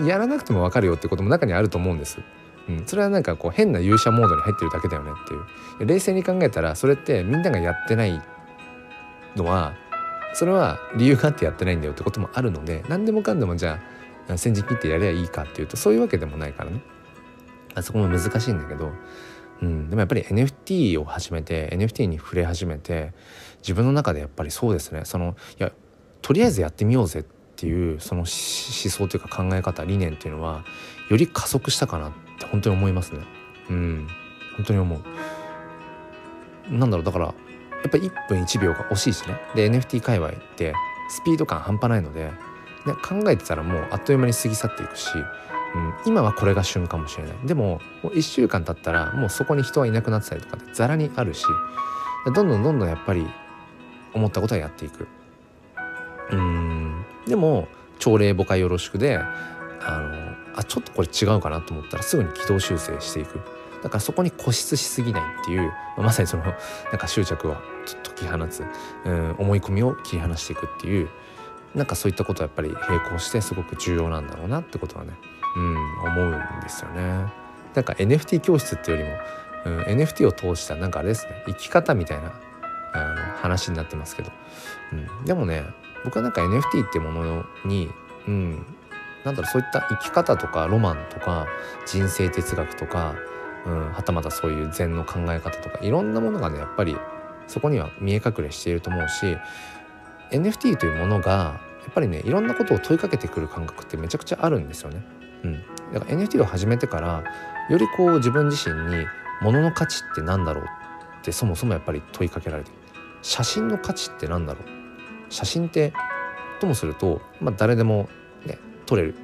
[0.00, 2.20] やらなくても分かるよってことも中にあると思うんです。
[2.68, 5.86] うん、それはなんかこう変な勇者モードに入ってるだけだよねっていう。
[5.86, 8.20] 冷静に考えたらそれってみんながやってない
[9.36, 9.74] のは
[10.34, 13.80] それは理由があってやってないんだよってこともあるので何でもかんでもじゃ
[14.28, 16.82] あ先陣切ってやりゃいいかっていうとそういうわけでもないからね。
[17.74, 18.92] あそこも難しいんだけど、
[19.62, 23.12] うん、でもやっぱり NFT を始めて NFT に触れ始めて
[23.58, 25.02] 自分の中でやっぱりそうですね。
[25.04, 25.72] そのいや
[26.22, 27.24] とりあえずやってみようぜっ
[27.56, 30.64] ていうその思想というか考え方理念っていうのは
[31.10, 33.20] より加速したかなって本当に思いますね。
[33.70, 34.08] うん、
[34.56, 34.96] 本当に思
[36.70, 36.74] う。
[36.74, 37.04] なんだろう。
[37.04, 37.34] だから
[37.84, 39.36] やっぱ1分1秒が惜しいしね。
[39.54, 40.72] で NFT 界隈って
[41.10, 42.32] スピード感半端ないので、ね、
[43.06, 47.36] 考えてたらもうあっという間に過ぎ去っていくし、うん、今はこれが旬かもしれない。
[47.44, 51.44] でももう1週間経ったらもうそこに人はいなくなってたりとかでざらにあるし
[52.24, 53.26] どんどんどんどんやっぱり
[54.14, 55.06] 思ったことはやっていく。
[56.32, 57.04] うん。
[57.26, 57.68] でも
[57.98, 59.22] 朝礼母会よろしくであ
[59.98, 63.40] のあちょっとこれ違うかなと思ったらすぐに軌道修正していく。
[63.84, 66.54] だからそこに固執しすぎないっていう、まさにそのなん
[66.98, 67.56] か執着を
[68.02, 68.64] 解き放つ、
[69.04, 71.10] うん、思い込みを切り離していくっていう
[71.74, 75.12] なんかそういったことはやっぱり並行してすごく重要なんだろうなってことはね、
[75.56, 75.76] うん、
[76.12, 77.30] 思うんですよね。
[77.74, 79.04] なんか NFT 教室っていうよ
[79.64, 82.32] りも、うん、NFT を通したなんかあれですね生き方みたいな
[82.94, 84.30] あの話になってますけど、
[84.92, 85.64] うん、でもね
[86.04, 87.90] 僕はなんか NFT ってものに、
[88.28, 88.66] うん、
[89.24, 91.46] なんだろうそういった生き方とかロマンとか
[91.84, 93.16] 人生哲学とか
[93.66, 96.96] うん、はたまたそういう禅の考え方とかいろんなものがねやっぱり
[97.46, 99.36] そこには見え隠れしていると思うし
[100.30, 105.02] NFT というものがやっぱりねいろんなことを問いかけてくる感覚ってめちゃくちゃあるんですよね。
[105.44, 107.22] うん、だから NFT を始めてから
[107.68, 109.06] よりこう自分自身に
[109.42, 110.64] 物の価値って何だろう
[111.20, 112.76] ってそもそもやっぱり問いかけられてる。
[113.22, 114.64] 写真の価値って何だろう。
[115.30, 115.92] 写真って
[116.60, 118.08] ともすると、まあ、誰でも、
[118.46, 119.14] ね、撮れる、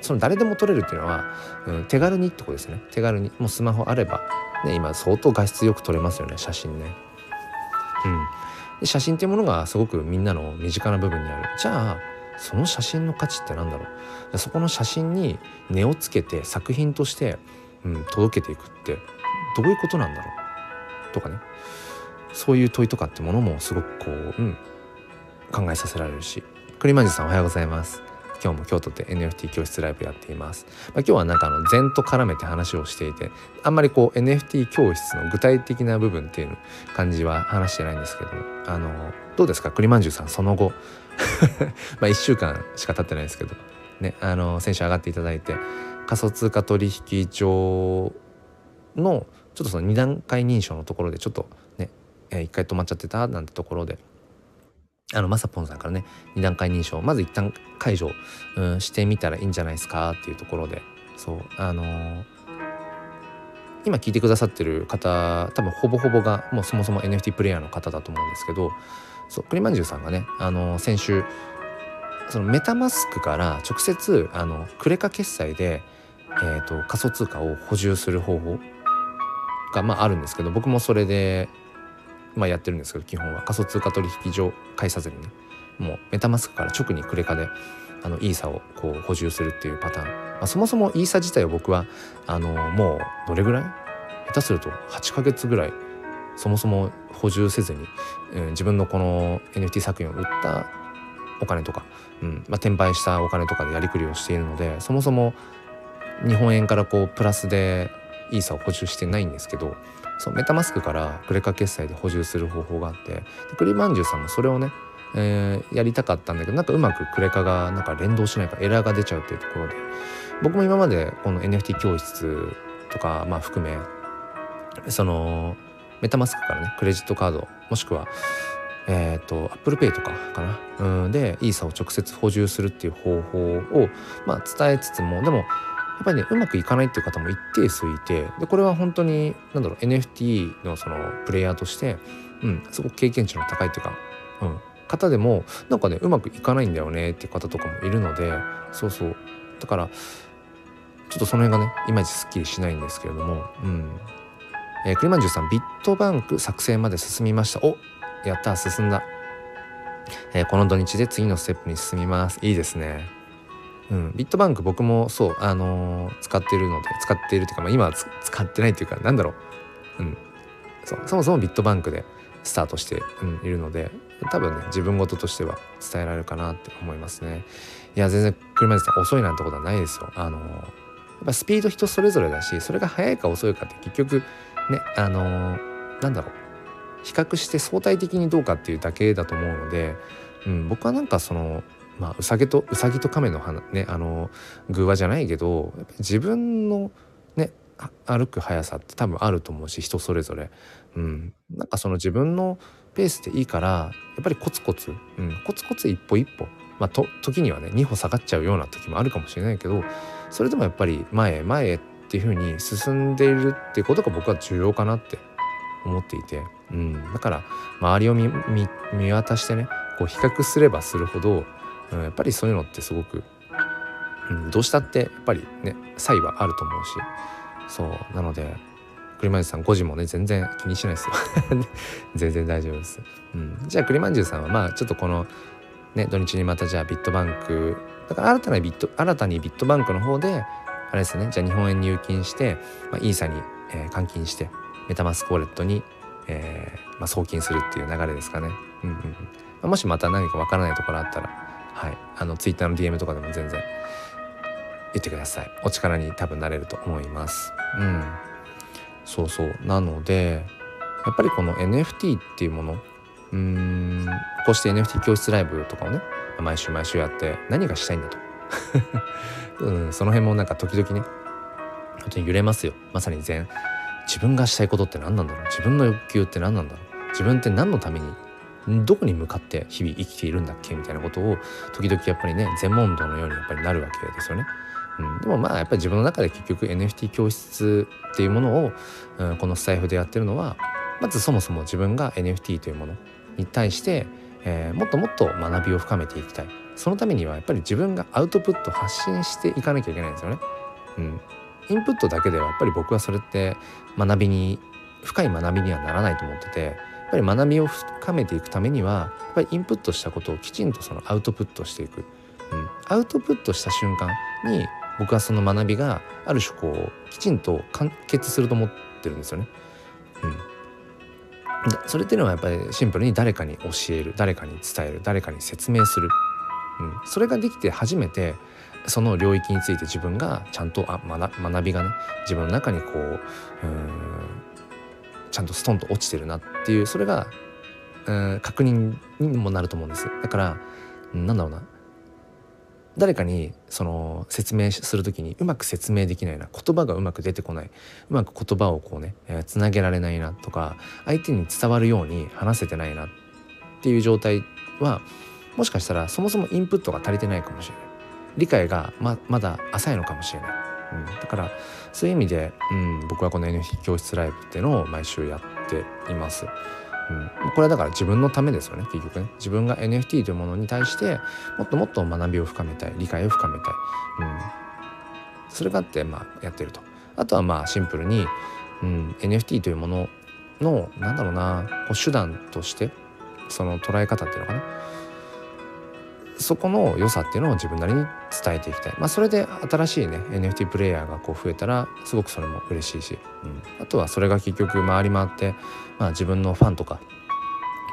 [0.00, 1.24] その誰でも撮れるっていうのは、
[1.66, 2.82] うん、手軽にってことですね。
[2.90, 4.20] 手軽にもうスマホあれば、
[4.64, 6.86] ね、今相当画質よく撮れますよね写真ね。
[8.04, 8.24] うん。
[8.80, 11.48] で写真っていうものがすごくみんなの身近な部分にある。
[11.58, 11.96] じゃあ
[12.38, 13.86] その写真の価値って何だろ
[14.32, 14.38] う。
[14.38, 15.38] そこの写真に
[15.70, 17.38] 値をつけて作品として、
[17.84, 18.98] うん、届けていくって
[19.56, 20.28] どういうことなんだろ
[21.10, 21.12] う。
[21.12, 21.36] とかね。
[22.32, 24.56] そういう問いとかってものもすごくこう、うん、
[25.52, 26.42] 考えさせられるし。
[26.80, 28.13] 栗マジさんおはようございます。
[28.44, 33.30] 今日も京都で NFT 教室ライブやっています、まあ、今日はなんかあの禅と絡めて話をしていて
[33.62, 36.58] あんまりこう NFT 教室の具体的な部分っていう
[36.94, 38.30] 感じは話してないんですけど
[38.66, 39.70] あのどうですか？
[39.70, 40.72] 栗まんじゅうさんその後。
[42.00, 43.54] まあ1週間しか経ってないですけど
[44.00, 45.54] ねあの先週上がっていただいて
[46.06, 48.12] 仮想通貨取引所
[48.96, 51.88] のちょっとその2段階認証のところでちょっとね
[52.32, 53.98] 一回止まっちゃってたなんてところで
[55.12, 56.04] あのまさぽんさんからね
[56.36, 58.12] 2段階認証まず一旦解除、
[58.56, 60.80] うん、してみたらいいんじゃないですかっていうところで
[61.16, 62.24] そうあのー、
[63.84, 68.70] 今聞いてくださってる方多分ほぼほぼがもうそもそも NFT プレイヤーの方だと思うんですけど
[69.28, 71.22] そうクリマンジュさんがね、あのー、先週
[72.30, 75.82] そのメタマスクから直接あのクレカ決済で、
[76.42, 78.58] えーと仮想通貨を補充する方法
[79.74, 81.48] が、まあ、あるんですけど僕もそれで
[82.36, 83.42] まあ、やってるんですけど基本は。
[83.42, 85.28] 仮想通貨取引所介さずにね。
[85.78, 87.48] もうメタマスクから直にクレカで
[88.02, 91.86] あのイーサをこう補充するっていうパターン、まあ、そもそもイーサ自体を僕は
[92.26, 93.64] あのもうどれぐらい？
[94.28, 95.72] 下手すると8ヶ月ぐらい
[96.36, 97.86] そもそも補充せずに、
[98.34, 100.66] うん、自分のこの NFT 作品を売った
[101.40, 101.84] お金とか、
[102.22, 105.34] うんまあ、転売したお金とかでやりくりをしているのでそもそも
[106.26, 107.90] 日本円からこうプラスで
[108.30, 109.76] イーサを補充してないんですけど
[110.18, 113.22] そうメタマスクからクレカ決済で補充する方法があって
[113.56, 114.70] クリマンジュさんもそれをね、
[115.14, 119.74] えー、やりたかったんだけどなんかうまくクレカがなんか連動しないかエラーが出ちゃうっていうところで
[120.42, 122.52] 僕も今までこの NFT 教室
[122.90, 123.76] とか、まあ、含め
[124.90, 125.56] その
[126.00, 128.06] メタマスクからねクレジットカードもしくは
[128.86, 130.58] えっ、ー、と Apple Pay とかかな。
[131.04, 133.88] うんでイーサを直接補充するっていう方法を、
[134.26, 135.44] まあ、伝えつつもでも
[135.94, 141.96] やっぱりねうまくいかないっていう方も一定数いてでこれは本当に何だろう NFT のそのプレイヤーとして
[142.42, 143.92] うんすごく経験値の高いっていうか、
[144.42, 148.32] うん、方でもなんかねうまくいかないんだよねっていう方とかもいるので
[148.72, 149.16] そうそう。
[149.60, 154.00] だからちょっとその辺がねいまいちすっきりしないんですけれどもうん。
[154.86, 157.60] えー、クリマンジュさんビットバンク作成まで進みました。
[157.64, 157.78] お
[158.26, 159.02] やった進んだ、
[160.34, 162.38] えー、この土日で次のステップに進みます。
[162.42, 163.23] いいですね。
[163.90, 169.34] うん、ビットバンク僕もそう、あのー、使ってるので使っているというか、まあ、今は使ってないっていうかなんだろ
[169.98, 170.16] う、うん、
[170.84, 172.04] そそもそもビットバンクで
[172.44, 173.90] スタートして、うん、いるので
[174.30, 175.58] 多分ね自分事としては
[175.92, 177.44] 伝えられるかなって思いますね。
[177.96, 180.10] いや全然車です遅いなんてことはないですよ。
[180.14, 180.64] あのー、やっ
[181.26, 184.22] ぱスピード人それぞれだしそれが速いか遅いかって結局
[184.70, 186.44] ねあのー、なんだろう。
[187.04, 189.94] 比較して相対的にどうかっていうだけだと思うので、
[190.46, 191.62] うん、僕はなんかその
[191.98, 194.30] まあ、うさぎとうさぎと亀の花ねあの
[194.70, 196.90] 偶話じゃないけど自分の
[197.36, 197.52] ね
[198.06, 200.50] 歩く速さって多分あると思うし人それぞれ、
[200.96, 202.58] うん、なんかその自分の
[202.94, 206.46] ペースでいいからやっぱりコツコツ、うん、コツコツ一歩一歩
[206.78, 209.82] まあと時にはね2歩下がっちゃうような時もあるかもしれないけど
[210.30, 215.18] それでもやっぱり前へ前へっていう風に進んでいるっていうことが僕は重要かなって
[215.84, 217.42] 思っていて、うん、だから
[217.80, 221.44] 周りを見渡してねこう比較すればするほど
[221.94, 223.22] うん、やっぱりそういうのってすごく、
[224.30, 226.90] うん、どうしたってやっぱりね差異はあると思うし
[227.74, 228.56] そうなので
[229.18, 231.14] 栗まんじゅうさん5時もね全然気にしないですよ。
[232.14, 233.00] 全然大丈夫です、
[233.34, 235.26] うん、じゃあ栗まんじゅうさんはまあちょっとこの
[235.94, 237.76] ね土日にまたじゃあビットバンク
[238.08, 240.44] だから新たなビット新たにビットバンクの方で
[240.90, 242.56] あれですねじゃあ日本円入金して、
[242.90, 243.40] まあ、イーサに、
[243.72, 244.50] えー、換金して
[244.88, 245.82] メタマスクウォレットに、
[246.26, 248.50] えーまあ、送金するっていう流れですかね、
[248.82, 248.96] うんうん。
[248.96, 248.98] ま
[249.62, 251.98] あ、もしまた何かわからないところあったらはい。
[252.16, 253.60] あのツイッターの DM とかでも全然
[254.92, 255.50] 言ってください。
[255.64, 257.52] お力に多分なれると思います。
[257.78, 258.02] うん。
[259.04, 259.54] そうそう。
[259.64, 260.46] なので
[261.04, 262.76] やっぱりこの NFT っていうもの
[263.32, 264.06] うん
[264.46, 266.00] こうして NFT 教室ライブとかをね
[266.40, 268.18] 毎週毎週やって何がしたいんだと、
[269.64, 271.00] うん、その辺もなんか時々ね
[272.00, 272.72] 本当に揺れますよ。
[272.92, 273.48] まさに全
[274.06, 275.44] 自分がしたいことって何なんだろう。
[275.46, 277.08] 自分の欲求って何なんだろう。
[277.10, 278.12] 自分って何のために
[278.68, 281.36] どこに向かって日々生きているんだっけみたいなことを
[281.74, 284.46] 時々やっぱりね全問答のようにやっぱりなるわけですよね。
[284.98, 288.72] うん、でもまあやっぱり自分の中で結局 NFT 教室っていうものを、
[289.18, 290.56] うん、このスタイフでやってるのは
[291.00, 292.94] まずそもそも自分が NFT というもの
[293.36, 294.06] に対して、
[294.44, 296.46] えー、もっともっと学びを深めていきたい
[296.76, 300.38] そのためにはやっぱり自分がアウトプット発信していかなきゃいけないんですよね。
[300.98, 301.20] うん、
[301.70, 303.56] インプットだけではやっぱり僕はそれって
[303.98, 304.58] 学びに
[305.02, 306.76] 深い学びにはならないと思ってて
[307.06, 312.04] っぱり学びを深めていくためにはやっぱりインプットしたことをきちんとそのアウトプットしていく、
[312.52, 314.10] うん、アウトプットした瞬間
[314.50, 314.66] に
[314.98, 318.70] 僕はその学びがある種こうきちんと完結すると思っ
[319.02, 319.48] てるんですよね。
[320.22, 326.08] うん、それっていうのはやっぱりシンプルに誰かに教える誰かに伝える誰かに説明する、
[326.80, 328.34] うん、それができて初めて
[328.86, 331.90] その領域について自分がちゃんとあ学びがね
[332.22, 333.20] 自分の中にこう
[333.62, 334.53] うん
[335.34, 337.26] ちゃんとストンと落ちてるなっていうそれが
[338.06, 340.56] うん確認にもなると思うんですだから
[341.12, 341.62] なんだろうな。
[342.96, 347.66] 誰かにその説明する時にうまく説明できないな言葉がうまく出てこない。
[347.66, 347.70] う
[348.14, 353.08] まく言葉をこうね、えー、げられないなとか相手に伝わるように話せてないなっ
[353.82, 354.44] ていう状態
[354.78, 355.00] は
[355.56, 357.84] もしかしたらそもそもインプットが足りてないかもしれない。
[358.36, 360.50] 理解がままだ浅いのかもしれない、
[360.94, 361.50] うん、だから
[361.92, 366.46] そういう意味で、うん、僕はこの NFT 教室ライブっていうのを毎週やっています。
[367.10, 369.26] うん、これはだから自分のためですよね結局ね。
[369.36, 371.18] 自分が NFT というものに対して
[371.58, 373.74] もっともっと学びを深めたい理解を深めたい、
[374.20, 374.38] うん、
[375.50, 376.80] それがあってまあやってると。
[377.16, 378.26] あとはまあシンプルに、
[378.82, 380.08] うん、NFT というもの
[380.60, 382.90] のなんだろうなこう手段として
[383.48, 384.62] その捉え方っていうのかな。
[386.38, 388.04] そこの良さっていうのを自分なりに
[388.44, 395.54] 伝えていきたい、まあ、それで新しいね NFT プレイヤーがこう増えたらすごくそれも嬉しいし、うん、あとはそれが結局回り回って、
[395.98, 397.00] まあ、自分のファンとか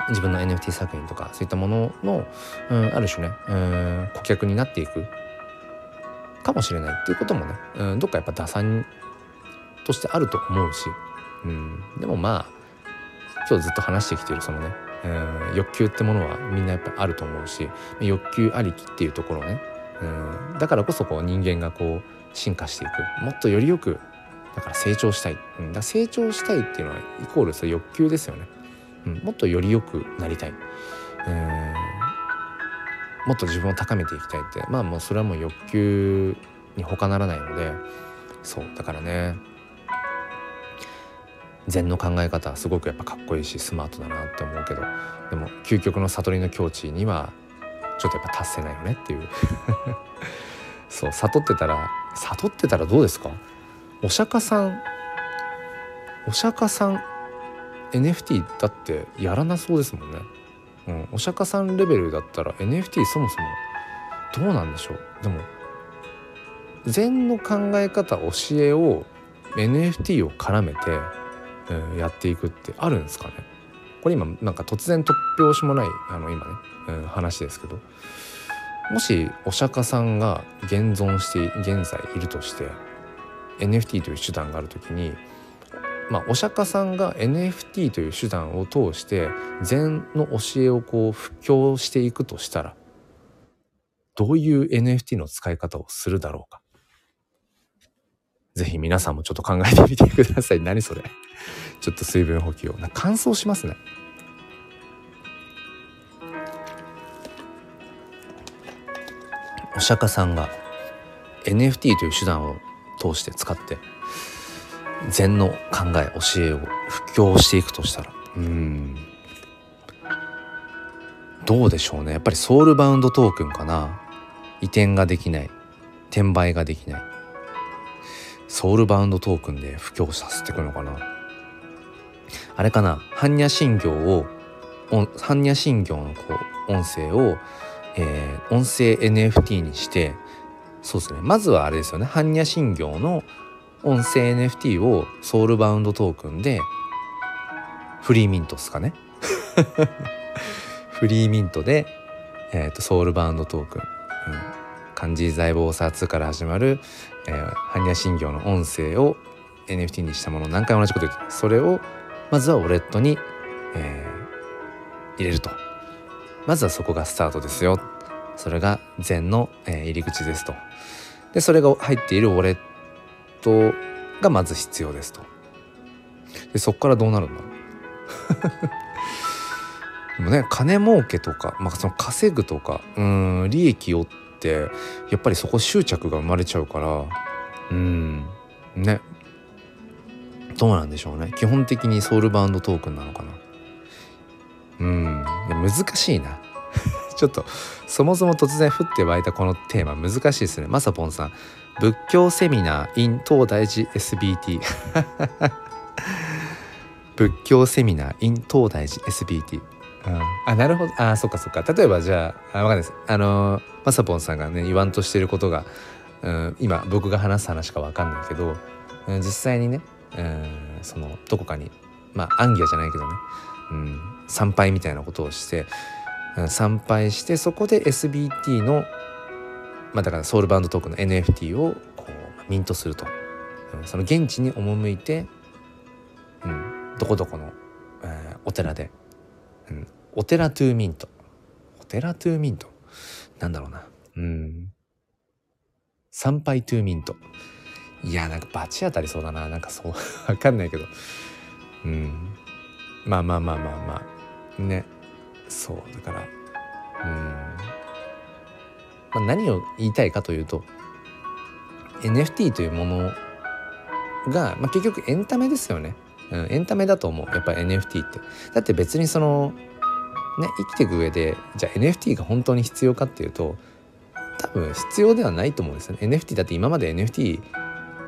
[0.09, 2.25] 自分の NFT 作品とかそういったものの、
[2.69, 5.05] うん、ある種ね、うん、顧客になっていく
[6.43, 8.85] かもしれないっていうこともね、うん、どっかやっぱ打算
[9.85, 10.85] としてあると思うし、
[11.45, 12.61] うん、でもまあ
[13.49, 19.61] 今日ずっと話してきているそのねうん欲求ってものはみんなやっぱあると思うし欲求ありきっていうところね。
[20.01, 20.05] う
[20.55, 23.25] んだからこそこう人間がこう進化していく。
[23.25, 23.99] もっとよりよく
[24.55, 28.47] だから成長したい、うん、だ成長したいっていうのはイコールそれ欲求ですよね、
[29.05, 30.49] うん、もっとよりよくなりたい。
[30.49, 30.55] うん
[33.27, 34.63] もっと自分を高めていきたいって。
[34.69, 36.35] まあもうそれはもう欲求
[36.75, 37.71] に他ならないので
[38.43, 39.35] そうだからね。
[41.71, 44.81] 禅の考え方すごくやっぱかっこいいしスマートだなって思うけど
[45.31, 47.31] でも究極の悟りの境地には
[47.99, 49.27] ちょっとやっぱ達せないよねっていう。
[50.89, 53.29] そう悟ってたら悟ってたらどうですか？
[54.03, 54.81] お釈迦さん
[56.27, 57.01] お釈迦さん
[57.93, 60.17] NFT だってやらなそうですもんね、
[60.87, 63.37] うん、お釈迦さんレベルだったら NFT そもそ
[64.39, 65.23] もどうなんでしょう？
[65.23, 65.39] でも
[66.85, 69.05] 禅の考え方教えを
[69.55, 70.79] NFT を絡めて
[71.95, 73.33] えやっていくってあるんですかね。
[74.01, 76.51] これ今なんか突然突拍子もないあの今ね、
[76.87, 77.79] うん、話ですけど。
[78.91, 82.67] もしお釈迦さんが現存して現在いるとして
[83.59, 85.13] NFT という手段がある時に
[86.11, 89.29] まあ、お釈迦さんが NFT という手段を通して
[89.61, 92.75] 禅の教えをこう布教していくとしたら
[94.17, 96.60] どういう NFT の使い方をするだろうか。
[98.55, 100.59] ぜひ皆さんもちょっと考えてみてください。
[100.59, 101.03] 何それ。
[101.79, 102.73] ちょっと水分補給を。
[102.73, 103.75] な乾燥しますね。
[109.75, 110.49] お釈迦さんが
[111.45, 112.55] NFT という手段を
[112.99, 113.77] 通して使って
[115.09, 118.95] 禅の考え教えを布教していくとしたらうん
[121.45, 123.99] どうでしょうねやっぱりソウルバウンドトークンかな
[124.61, 125.49] 移転ができない
[126.11, 127.10] 転売ができない
[128.51, 130.99] ソウルバウンドトークンで布教させてくるのかな。
[132.57, 132.99] あれかな？
[133.15, 134.25] 般若心経を
[134.89, 136.37] 般若心経のこ
[136.67, 137.37] う音声を、
[137.95, 140.15] えー、音声 NFT にして
[140.81, 141.21] そうですね。
[141.23, 142.05] まずはあれですよね。
[142.05, 143.23] 般若心経の
[143.83, 146.59] 音声 NFT をソウルバウンドトークンで
[148.01, 148.93] フリーミントっすかね。
[150.91, 151.85] フリーミントで、
[152.51, 153.87] えーと、ソウルバウンドトークン、うん、
[154.93, 156.79] 漢字財宝2から始まる、
[157.27, 159.17] えー、般若心経の音声を
[159.67, 161.79] NFT にしたもの何回同じこと言ってそれを
[162.31, 163.17] まずはウォレットに、
[163.75, 165.49] えー、入れると。
[166.47, 167.79] まずはそこがスタートですよ。
[168.35, 170.53] それが禅の、えー、入り口ですと。
[171.33, 172.57] でそれが入っているウォレッ
[173.41, 173.73] ト
[174.21, 175.21] がまず必要ですと。
[176.53, 177.51] でそこからどうなるんだろう。
[180.17, 184.05] でもね金儲けとか、まあ、その稼ぐとかうん利益をっ
[184.41, 184.69] て
[185.09, 187.05] やっぱりそこ執着が生まれちゃうから
[187.71, 188.25] うん。
[188.75, 188.99] ね。
[190.57, 191.31] どうなんでしょうね。
[191.37, 193.29] 基本的にソウルバンドトークンなのかな。
[194.79, 195.23] うん。
[195.49, 196.39] 難しいな。
[197.15, 197.45] ちょっと
[197.87, 200.67] そもそも突然降って湧いたこのテーマ難しいですね。
[200.67, 201.31] まさぽんさん
[201.79, 204.59] 仏教セミナー in 東大寺 SBT
[207.15, 209.61] 仏教セミナー in 東大寺 SBT
[210.45, 210.93] あなるほど。
[210.97, 211.61] あそっかそっか。
[211.61, 212.93] 例えばじゃああ分かんないです。
[213.07, 215.65] あのまさぽんさんがね言わんとしてることが、
[216.21, 218.55] うん、今僕が話す話か分かんないけど、
[219.07, 219.81] うん、実際にね、
[220.17, 221.71] うん、そのどこかに
[222.13, 223.13] まあ暗記じゃないけどね、
[223.71, 225.65] うん、参拝みたいなことをして、
[226.37, 228.83] うん、参拝してそこで SBT の
[229.93, 233.05] まあだからソウルバンドトークの NFT をこうミントすると、
[233.75, 235.27] うん、その現地に赴いて、
[236.43, 237.51] うん、どこどこの、
[238.03, 238.91] えー、お寺で、
[240.13, 241.07] お寺 to mint。
[241.79, 242.67] お寺 to mint。
[243.39, 243.85] なんだろうな。
[244.17, 244.73] うん。
[246.11, 247.15] 参拝 to mint。
[248.03, 249.47] いやなんかバチ当たりそうだな。
[249.47, 249.93] なんかそう。
[250.27, 250.83] わかんないけど。
[251.85, 252.35] うん。
[253.05, 254.05] まあまあまあまあま
[254.59, 254.61] あ。
[254.61, 254.83] ね。
[255.47, 255.77] そう。
[255.93, 256.41] だから。
[257.03, 257.57] うん、ま
[259.15, 260.63] あ、何を言いたいかというと
[262.01, 263.11] NFT というもの
[264.27, 265.95] が、まあ、結局エンタメですよね。
[266.31, 267.27] うん、エンタメだと思う。
[267.33, 268.19] やっぱり NFT って。
[268.53, 269.53] だって別にその
[270.39, 273.55] ね生きていく上でじゃあ NFT が本当に必要かっていうと
[274.39, 276.07] 多分必要ではないと思うんですよね。
[276.07, 277.41] NFT だって今まで NFT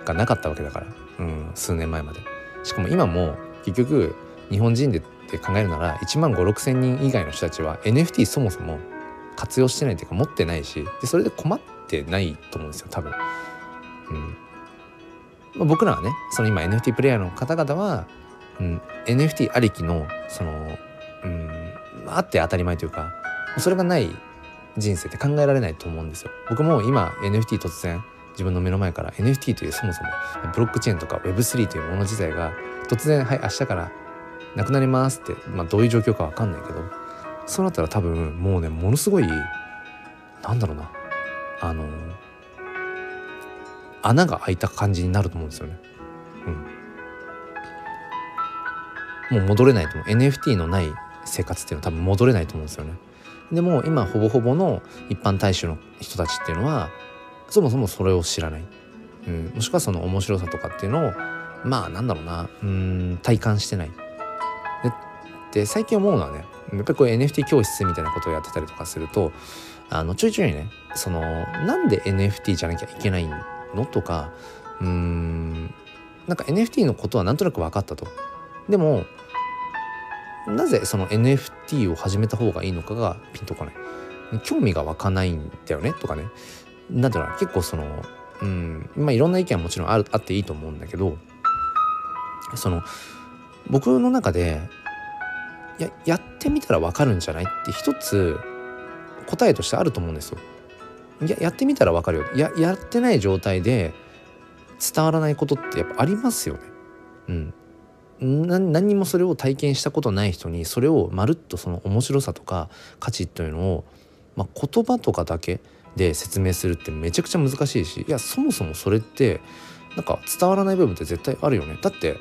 [0.06, 0.88] がなかったわけだから、
[1.20, 2.20] うん、数年前まで。
[2.64, 4.16] しかも今も結局
[4.50, 8.80] 日本人でって考えるなら1万5 6千人以外の人たちは NFT そもそも
[9.36, 13.12] 活用してないっていうか持ってないしでそれで困ってないと思うんですよ多分。
[14.10, 14.38] うん。
[15.56, 18.08] まあ、僕らはねその今 NFT プレイヤーの方々は、
[18.60, 20.78] うん、NFT ありきのその、
[22.08, 23.14] あって当たり前というか
[23.58, 24.10] それがない
[24.78, 26.32] 人生って考えられないと思うんですよ。
[26.50, 30.10] 僕も今 NFT 突然自分の目の前から NFT というそもそも
[30.54, 32.52] ブロックチェーンとか Web3 というもの自体が
[32.90, 33.92] 突然はい明日から
[34.56, 36.84] なくなりますって、まあ、どういう状況か分かんないけど
[37.46, 40.92] そうなったら多分もうねものすごいなんだろうな
[41.62, 41.86] あの
[44.02, 45.80] 穴が開いた感じになると思うんですよね。
[49.32, 50.94] うん、もう戻れないと思う NFT のない
[51.26, 52.94] 生活っていうのは多分戻れないと思うんですよね。
[53.52, 56.90] でも今ほぼほぼの一般大衆の人たちっていうのは
[57.50, 58.64] そもそもそれを知らない、
[59.28, 61.12] うん、もしくはその面白さとかっていうのを
[61.64, 63.92] まあなんだろうなうん体感してない。
[65.52, 69.32] で最近思うのはねやっぱりこう NFT 教室みたいなことをやってたりとかすると
[69.90, 73.30] あのちょいちょいねそのなんで NFT じゃなきゃいけない
[73.76, 74.34] のとか
[74.82, 75.74] うーん
[76.28, 78.08] なんか NFT のことはなんとなく分かったと。
[78.68, 79.06] でも
[80.48, 83.76] なぜその NFT を始めた方がいいのかがピンとこない。
[84.44, 86.26] 興味が湧かないんだよねとかね。
[86.90, 88.04] なんていうの結構その
[88.42, 91.18] うんまあいろんな意見はもちろんああっていいと思うんだけど
[92.56, 92.82] その
[93.70, 94.62] 僕の中で
[95.80, 98.38] ややってみたら分かるんじゃないって一つ
[99.28, 100.38] 答えとしてあると思うんですよ。
[101.22, 103.94] ややってみたら分かるよややってない状態で
[104.94, 106.62] 伝わらないことってやっぱありますよね。
[107.30, 107.54] うん
[108.24, 112.70] 何にもそれを体験したことない人にそれをまるっとその面白さとか
[113.00, 113.84] 価値というのを、
[114.36, 115.60] まあ、言葉とかだけ
[115.96, 119.42] で説明するってめちゃくちゃ難しいしいやそもそもそれって
[119.96, 121.78] なんか伝わらない部分って絶対あるよね。
[121.82, 122.18] だって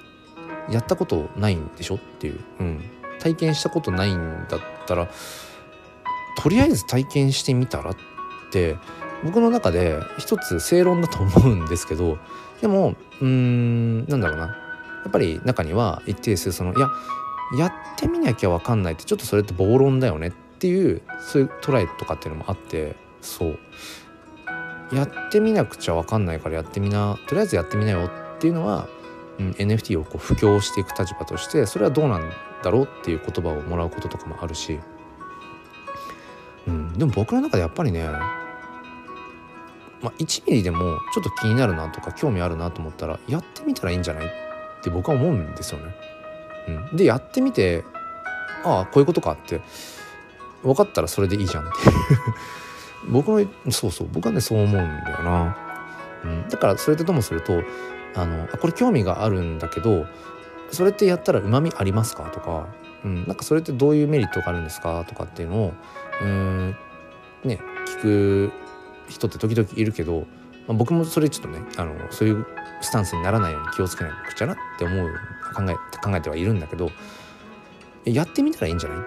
[0.71, 2.81] やったことないんでしょっていう、うん、
[3.19, 5.09] 体験したことないんだったら
[6.39, 7.97] とりあえず体験してみたらっ
[8.53, 8.77] て
[9.25, 12.19] 僕の中で一つ正論だと思うんですけど
[12.61, 14.62] でもうーんなんだろうな。
[15.05, 16.89] やっぱり中には一定数そのいや
[17.59, 23.59] やってみなきゃ分かんないってちょっとそれって暴論だよねっていうそういうトライとかっていうのもあってそう。
[24.93, 28.89] やってみなくちゃ分かんないからやってみなとりあえずやってみなよっていうのは、
[29.39, 32.31] うん、NFT をこう布教していく立場としてそれはどうなん
[32.63, 34.79] だろうっていう言葉をもらうこととかもあるし、
[36.67, 38.07] うん、でも僕の中でやっぱりね
[40.03, 44.52] まあ、1ミリでもちょっと気になるなとか興味あるなと思ったらやってみたらいいんじゃない
[44.83, 45.95] って僕は思うんですよね。
[46.91, 47.85] うん、でやってみて
[48.65, 49.61] ああこういうことかって
[50.63, 51.73] 分かったらそれでいいじゃんって。
[51.89, 51.93] い
[53.09, 55.57] う僕のそうそう僕はねそう思うんだよな。
[56.25, 57.63] うん、だからそれでともすると
[58.15, 60.07] あのこれ興味があるんだけど
[60.71, 62.25] それってやったらうまみありますか？
[62.25, 62.67] とか、
[63.05, 65.05] うん、なんかそれってどういうメリットがあるんですか？
[65.09, 65.73] とかっていうのを
[66.21, 66.77] うん
[67.45, 68.53] ね聞く
[69.09, 70.25] 人って時々いるけど、ま
[70.69, 72.47] あ、僕もそれちょっとねあのそういう
[72.83, 75.11] スタンスにならないように気をつけなくちゃなって思う
[75.55, 75.75] 考え
[76.05, 76.91] 考えてはいるんだけど
[78.05, 78.99] やってみたらいいんじゃない？
[78.99, 79.03] っ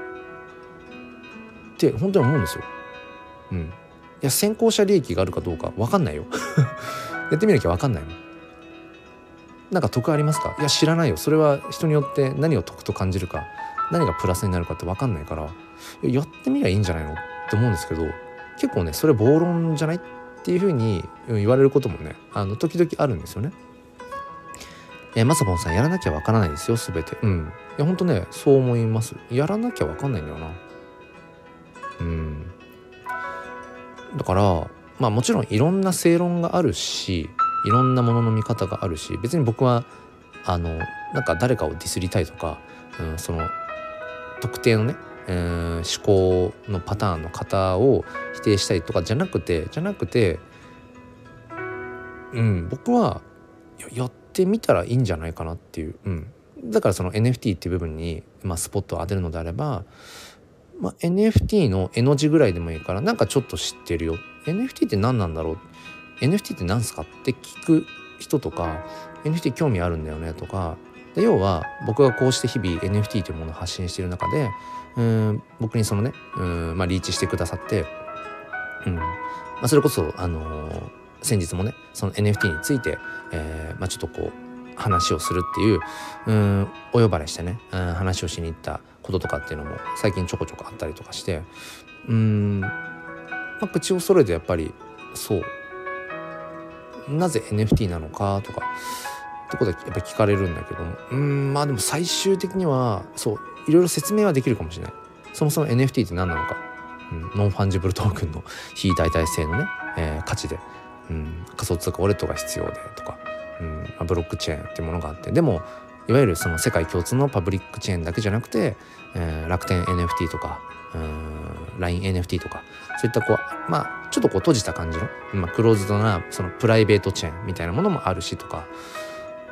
[1.77, 2.63] て本当に思うんですよ。
[3.51, 3.63] うん、い
[4.21, 6.25] や先行者利益があるかどうか分かんないよ。
[7.31, 8.15] やってみなきゃ分かんないもん。
[9.71, 10.55] なんか得ありますか？
[10.59, 11.17] いや知らないよ。
[11.17, 13.43] それは人によって何を得と感じるか
[13.91, 15.49] 何がプラスになるかって分かんないから。
[16.01, 17.15] やってみりゃいいんじゃないのっ
[17.49, 18.05] て思うんですけど
[18.57, 19.97] 結構ねそれ暴論じゃない？
[19.97, 19.99] っ
[20.43, 23.51] ていうふうに言われることもねあの時々あるんですよね。
[25.15, 27.17] えー、まさぽんさんやらなきゃわからないですよ全て。
[27.21, 27.51] うん。
[27.77, 29.15] いやほんとねそう思います。
[29.31, 30.51] やらなきゃわかんないんだよな。
[32.01, 32.51] うん。
[34.17, 34.43] だから
[34.99, 37.29] まあもちろんいろんな正論があるし
[37.65, 39.85] いろんなものの見方があるし別に僕は
[40.45, 40.79] あの
[41.13, 42.59] なんか誰かをディスりたいとか、
[42.99, 43.47] うん、その
[44.41, 44.95] 特定のね、
[45.27, 48.05] うん、思考のパターンの方を
[48.35, 50.39] 否定したいとかじゃなくてじゃなくて
[52.33, 53.21] うん僕は
[53.91, 56.27] やってみたらいいんじゃないかなっていう、うん、
[56.65, 59.85] だからその NFT っていう部分に、まあ、スポットを当てるのであれば、
[60.81, 64.17] まあ、NFT の絵の字ぐらいでもいいからなんかちょっと知ってるよ。
[64.45, 65.57] NFT って何なんだろう
[66.19, 67.03] ？NFT って何すか？
[67.03, 67.85] って聞く
[68.19, 68.85] 人とか
[69.23, 70.77] NFT 興味あるんだよねとか
[71.15, 74.49] で要は僕がこうして日々 NFT というものを発信している中で
[74.97, 77.85] うん僕にそのねうん、まあ、リーチしてくださって、
[78.85, 78.95] うん。
[78.95, 79.03] ま
[79.63, 80.91] あ、それこそ、あのー、
[81.25, 82.97] 先日もねその NFT について、
[83.31, 85.79] えーまあ、ちょっとこう話をするっていう
[86.27, 91.41] うんお呼ばれしてね、うん、話をしに行ったこととかっていうのも最近ちょこちょこあったりとかして
[92.07, 92.69] うんま
[93.61, 94.71] あ、口を揃えてやっぱり
[95.15, 95.43] そう
[97.09, 98.61] なぜ NFT なのかとか
[99.47, 104.93] ってことはやっぱり聞かれるんだけどもうんまあでも最終的にはそういろいろ説明はできるかもしれない。
[105.35, 106.55] そもそも NFT って何なのか、
[107.11, 109.65] うん、 non-fungible token の非代替性のね、
[109.97, 110.57] えー、価値で、
[111.09, 113.17] うん、仮想通貨ウォレットが必要でとか、
[113.99, 115.61] うん、ブロックチェーンっていうものがあってでも
[116.07, 118.75] いわゆるその世界共通のパブリックチェーンだけじゃなくて、
[119.15, 120.59] えー、楽天 NFT とか
[121.79, 122.63] LINENFT とか
[123.01, 128.65] そういったこうまあちょっとこう閉じた感じの、まあ、クローズドなそのプライベートチェーンみたいなものもあるしとか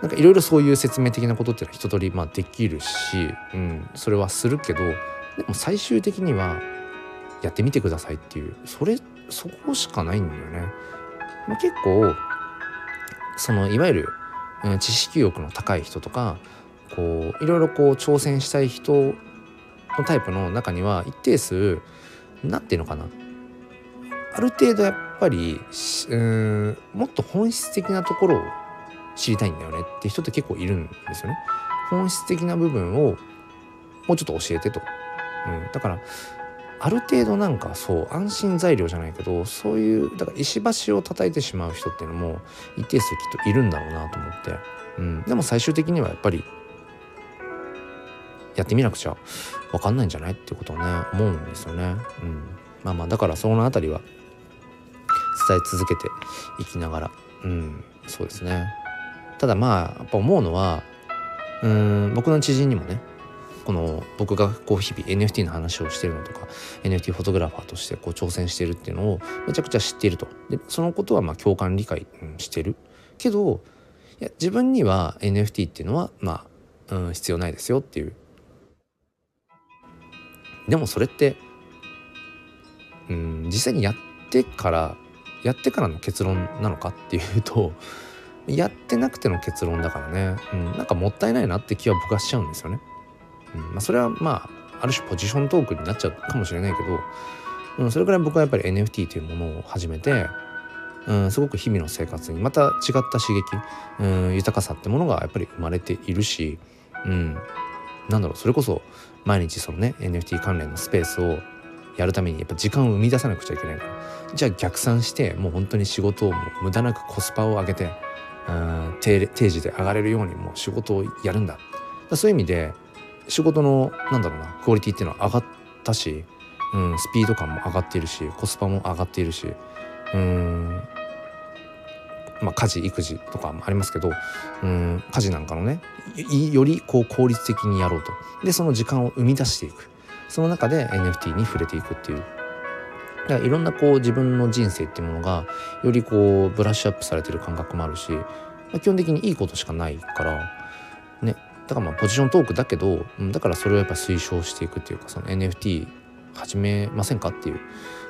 [0.01, 4.79] なんかいろいろそういう説明的なことっていうのは一通りまあできるし、うん、それはするけど
[5.37, 6.61] でも最終的には
[7.41, 8.97] やってみてくださいっていうそれ
[9.29, 10.67] そこしかないんだよね。
[11.47, 12.13] まあ、結構
[13.37, 14.09] そのいわゆる、
[14.63, 16.37] うん、知識欲の高い人とか
[16.95, 19.13] こういろいろこう挑戦したい人の
[20.05, 21.81] タイプの中には一定数
[22.43, 23.05] 何て言うのかな
[24.35, 25.59] ある程度やっぱり
[26.09, 28.41] うんもっと本質的なところを
[29.15, 31.37] 知りたいんだよねって人って結構いるんですよね。
[31.89, 33.15] 本質的な部分を
[34.07, 34.81] もうちょっと教えてと。
[35.47, 35.99] うん、だから
[36.85, 42.41] ある程度なんかそう安心材料じゃないけどそういうだから石橋を叩いてしまう人っていうのも
[42.75, 44.51] 一定数きっといるんだろうなと思って、
[44.97, 46.43] うん、でも最終的にはやっぱり
[48.55, 49.15] やってみなくちゃ
[49.71, 51.95] 分かんないんじゃないってことをね思うんですよね。
[52.21, 52.43] うん、
[52.83, 54.01] まあまあだからその辺りは
[55.47, 56.09] 伝え続けて
[56.59, 57.11] いきながら。
[57.45, 57.83] うん。
[58.07, 58.67] そうですね。
[59.39, 60.83] ただまあやっぱ思うのは
[61.63, 63.01] うん僕の知人にもね
[63.65, 66.47] この僕がこう日々 NFT の話をしてるのとか
[66.83, 70.27] NFT フォトグラファーとしてこう挑戦してるっていうのをめちゃくちゃ知っていると。
[70.49, 72.75] でそのことはまあ共感理解、うん、してる。
[73.17, 73.61] けど
[74.19, 76.45] いや自分には NFT っていうのはま
[76.89, 78.13] あ、うん、必要ないですよっていう。
[80.67, 81.35] でもそれって
[83.09, 83.95] うん実際にやっ
[84.29, 84.97] てから
[85.43, 87.73] やってからの結論なのかっていうと
[88.47, 92.79] やってなくての結論だからね、うん、なんかもったいないなって気は僕はしちゃうんですよね。
[93.55, 96.99] うんまあ、それはまあある種ポジショントークになっちゃうかもしれないけど、
[97.85, 100.27] うん、それぐらい僕はやっぱり NFT というものを始めて、
[101.07, 102.71] うん、すごく日々の生活にまた違っ
[103.11, 103.43] た刺激、
[103.99, 106.59] うん、豊かさってものがやっぱり生まれているし、
[107.05, 107.37] うん、
[108.09, 108.81] なんだろうそれこそ
[109.23, 111.39] 毎日そのね NFT 関連のスペースを
[111.97, 113.93] やるためにやっぱ時間を生み出さなくちゃいけないから
[114.35, 117.91] じゃあ逆算してもう本当に仕事をもう無駄なくコスパを上げて
[118.49, 121.57] うん定定時で上がれるようにもう仕事をやるんだ。
[122.15, 122.73] そういう意味で
[123.27, 125.43] 仕事のなんだろうなクオリティっていうのは上がっ
[125.83, 126.23] たし、
[126.73, 129.47] うん、スピード感も上がっているしコスパも上がっているし
[130.13, 130.81] うん
[132.41, 134.11] まあ、家事育児とかもありますけど
[134.61, 135.79] うん家事なんかのね
[136.51, 138.11] よりこう効率的にやろうと。
[138.43, 139.89] でその時間を生み出していく。
[140.27, 142.17] その中で NFT に触れていくっていう。
[143.27, 145.45] だからいろんなこう自分の人生っていうものが
[145.83, 148.25] よりこうブラッシュアップされてる感覚もあるし、ま
[148.75, 150.51] あ、基本的にいいことしかないから
[151.67, 155.87] だからまあポジショントークだけど、うん、だからそれをやっぱ推奨していくっていうかその NFT
[156.33, 157.59] 始めませんかっていう。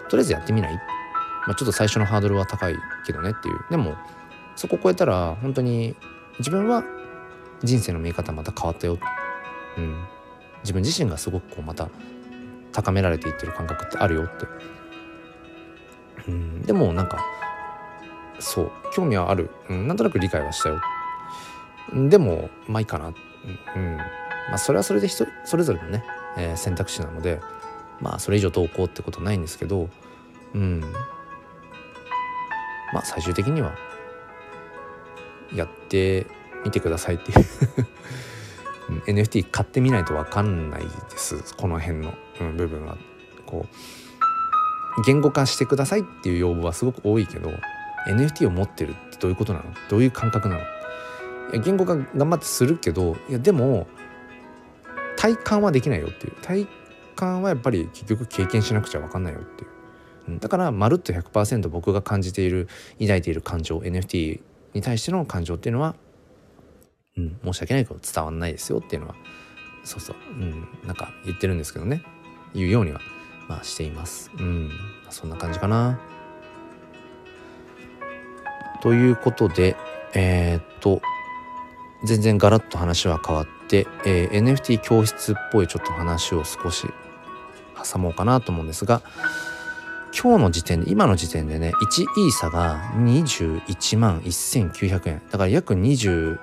[0.10, 2.76] とりあえずやってみない、まあ、ちょっと最初のハードルは高い
[3.06, 3.60] けどねっていう。
[3.70, 3.96] でも
[4.56, 5.96] そこを超えたら本当に
[6.40, 6.84] 自分は
[7.64, 9.00] 人生の見え方また変わったよ、
[9.78, 10.06] うん、
[10.64, 11.90] 自分自身がすごくこうまた
[12.72, 14.46] 高められていってる感覚ってあるよって。
[16.28, 16.62] うん。
[16.62, 17.24] でもなんか
[18.40, 20.82] そう興味はある、うん、なんとなく理解はしたよ。
[22.10, 23.14] でもまあいいかな。
[23.76, 26.04] うん、まあそれはそれで人それぞれのね、
[26.38, 27.42] えー、選択肢なので
[28.00, 29.90] まあそれ以上どうこうってことないんですけど
[30.54, 30.82] うん。
[32.94, 33.76] まあ最終的には
[35.54, 36.28] やって
[36.64, 37.38] みてくださいっていう。
[39.08, 41.56] NFT 買ってみないと分かんないです。
[41.56, 42.98] この辺の、うん、部分は。
[43.46, 43.66] こ
[44.98, 47.52] う言語化してくださいっていう要望はすごく多いけど
[48.08, 49.66] NFT を持ってるってどういうことなの？
[49.90, 50.62] どういう感覚なの？
[51.60, 53.88] 言語化頑張ってするけどいやでも
[55.18, 56.36] 体感はできないよっていう。
[56.42, 56.68] 体
[57.16, 62.68] 感はやっぱり結局経験しなくちゃ分かんないよっていう、だからまるっと100%僕が感じている
[63.00, 64.42] 抱いている感情 NFT
[64.74, 65.96] に対しての感情っていうのは
[67.18, 69.16] うん、申し訳ないけど伝わんないですよっていうのは
[69.84, 72.02] そうそう、うん、なんか言ってるんですけどね。
[72.54, 73.02] 言うようには
[73.50, 74.32] まあしています。
[74.38, 74.72] うん
[75.10, 76.00] そんな感じかな。
[78.82, 79.76] ということで
[80.14, 81.02] えー、っと
[82.04, 86.88] 全然ガラッと話は変わって、えー、NFT 教室っぽいちょっと話を少し
[87.92, 89.02] 挟もうかなと思うんですが
[90.16, 95.22] 今日の時点で今の時点でね1イーサが21万1900円。
[95.32, 96.38] だから約21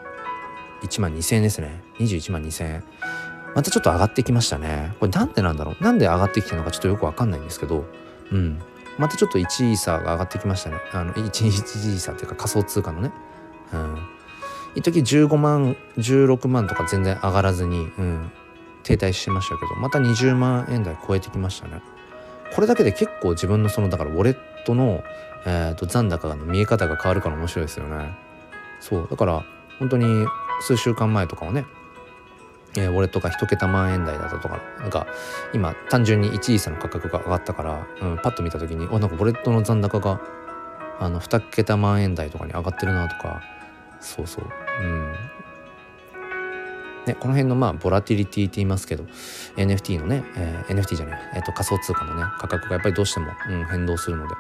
[0.98, 1.80] 万2000円ですね。
[2.00, 2.84] 21万2000円。
[3.54, 4.94] またちょっと上がってきましたね。
[4.98, 5.84] これなんでなんだろう？
[5.84, 7.84] なんで上がってきてるのかちょっとよくわかんないんですけど
[8.32, 8.60] うん。
[8.98, 10.76] またちょっと1イーサが上がってきましたね。
[10.92, 13.12] あの1、1イーサっていうか仮想通貨のね。
[13.72, 13.98] うん。
[14.74, 18.30] 一時15万16万とか全然上がらずに、うん、
[18.82, 21.82] 停滞してましたけどまた20万円台超えてきましたね。
[22.54, 25.04] これだけで結構自分のそのだからウォレットの、
[25.46, 28.16] えーと、残高の見え方が変わるから面白いですよね。
[28.80, 29.44] そうだから
[29.78, 30.26] 本当に
[30.62, 31.64] 数週間前とかはね、
[32.76, 35.06] えー、ウォレットが1桁万円台だったとかなんか
[35.52, 40.20] 今単純に1イーサの価格が上がったから、うん、パッと見た時におなんかウォレットの残高が
[40.98, 43.42] あの2桁万円台とかに上がってるなとか
[44.00, 44.44] そうそう。
[44.80, 45.14] うん。
[47.06, 49.04] ね、この辺のまあボラティリティって言いますけど
[49.56, 54.34] NFT のね、えー、NFT じゃない、えー、と仮想通貨のね価格がやっぱりどうしても、うん、変動するので、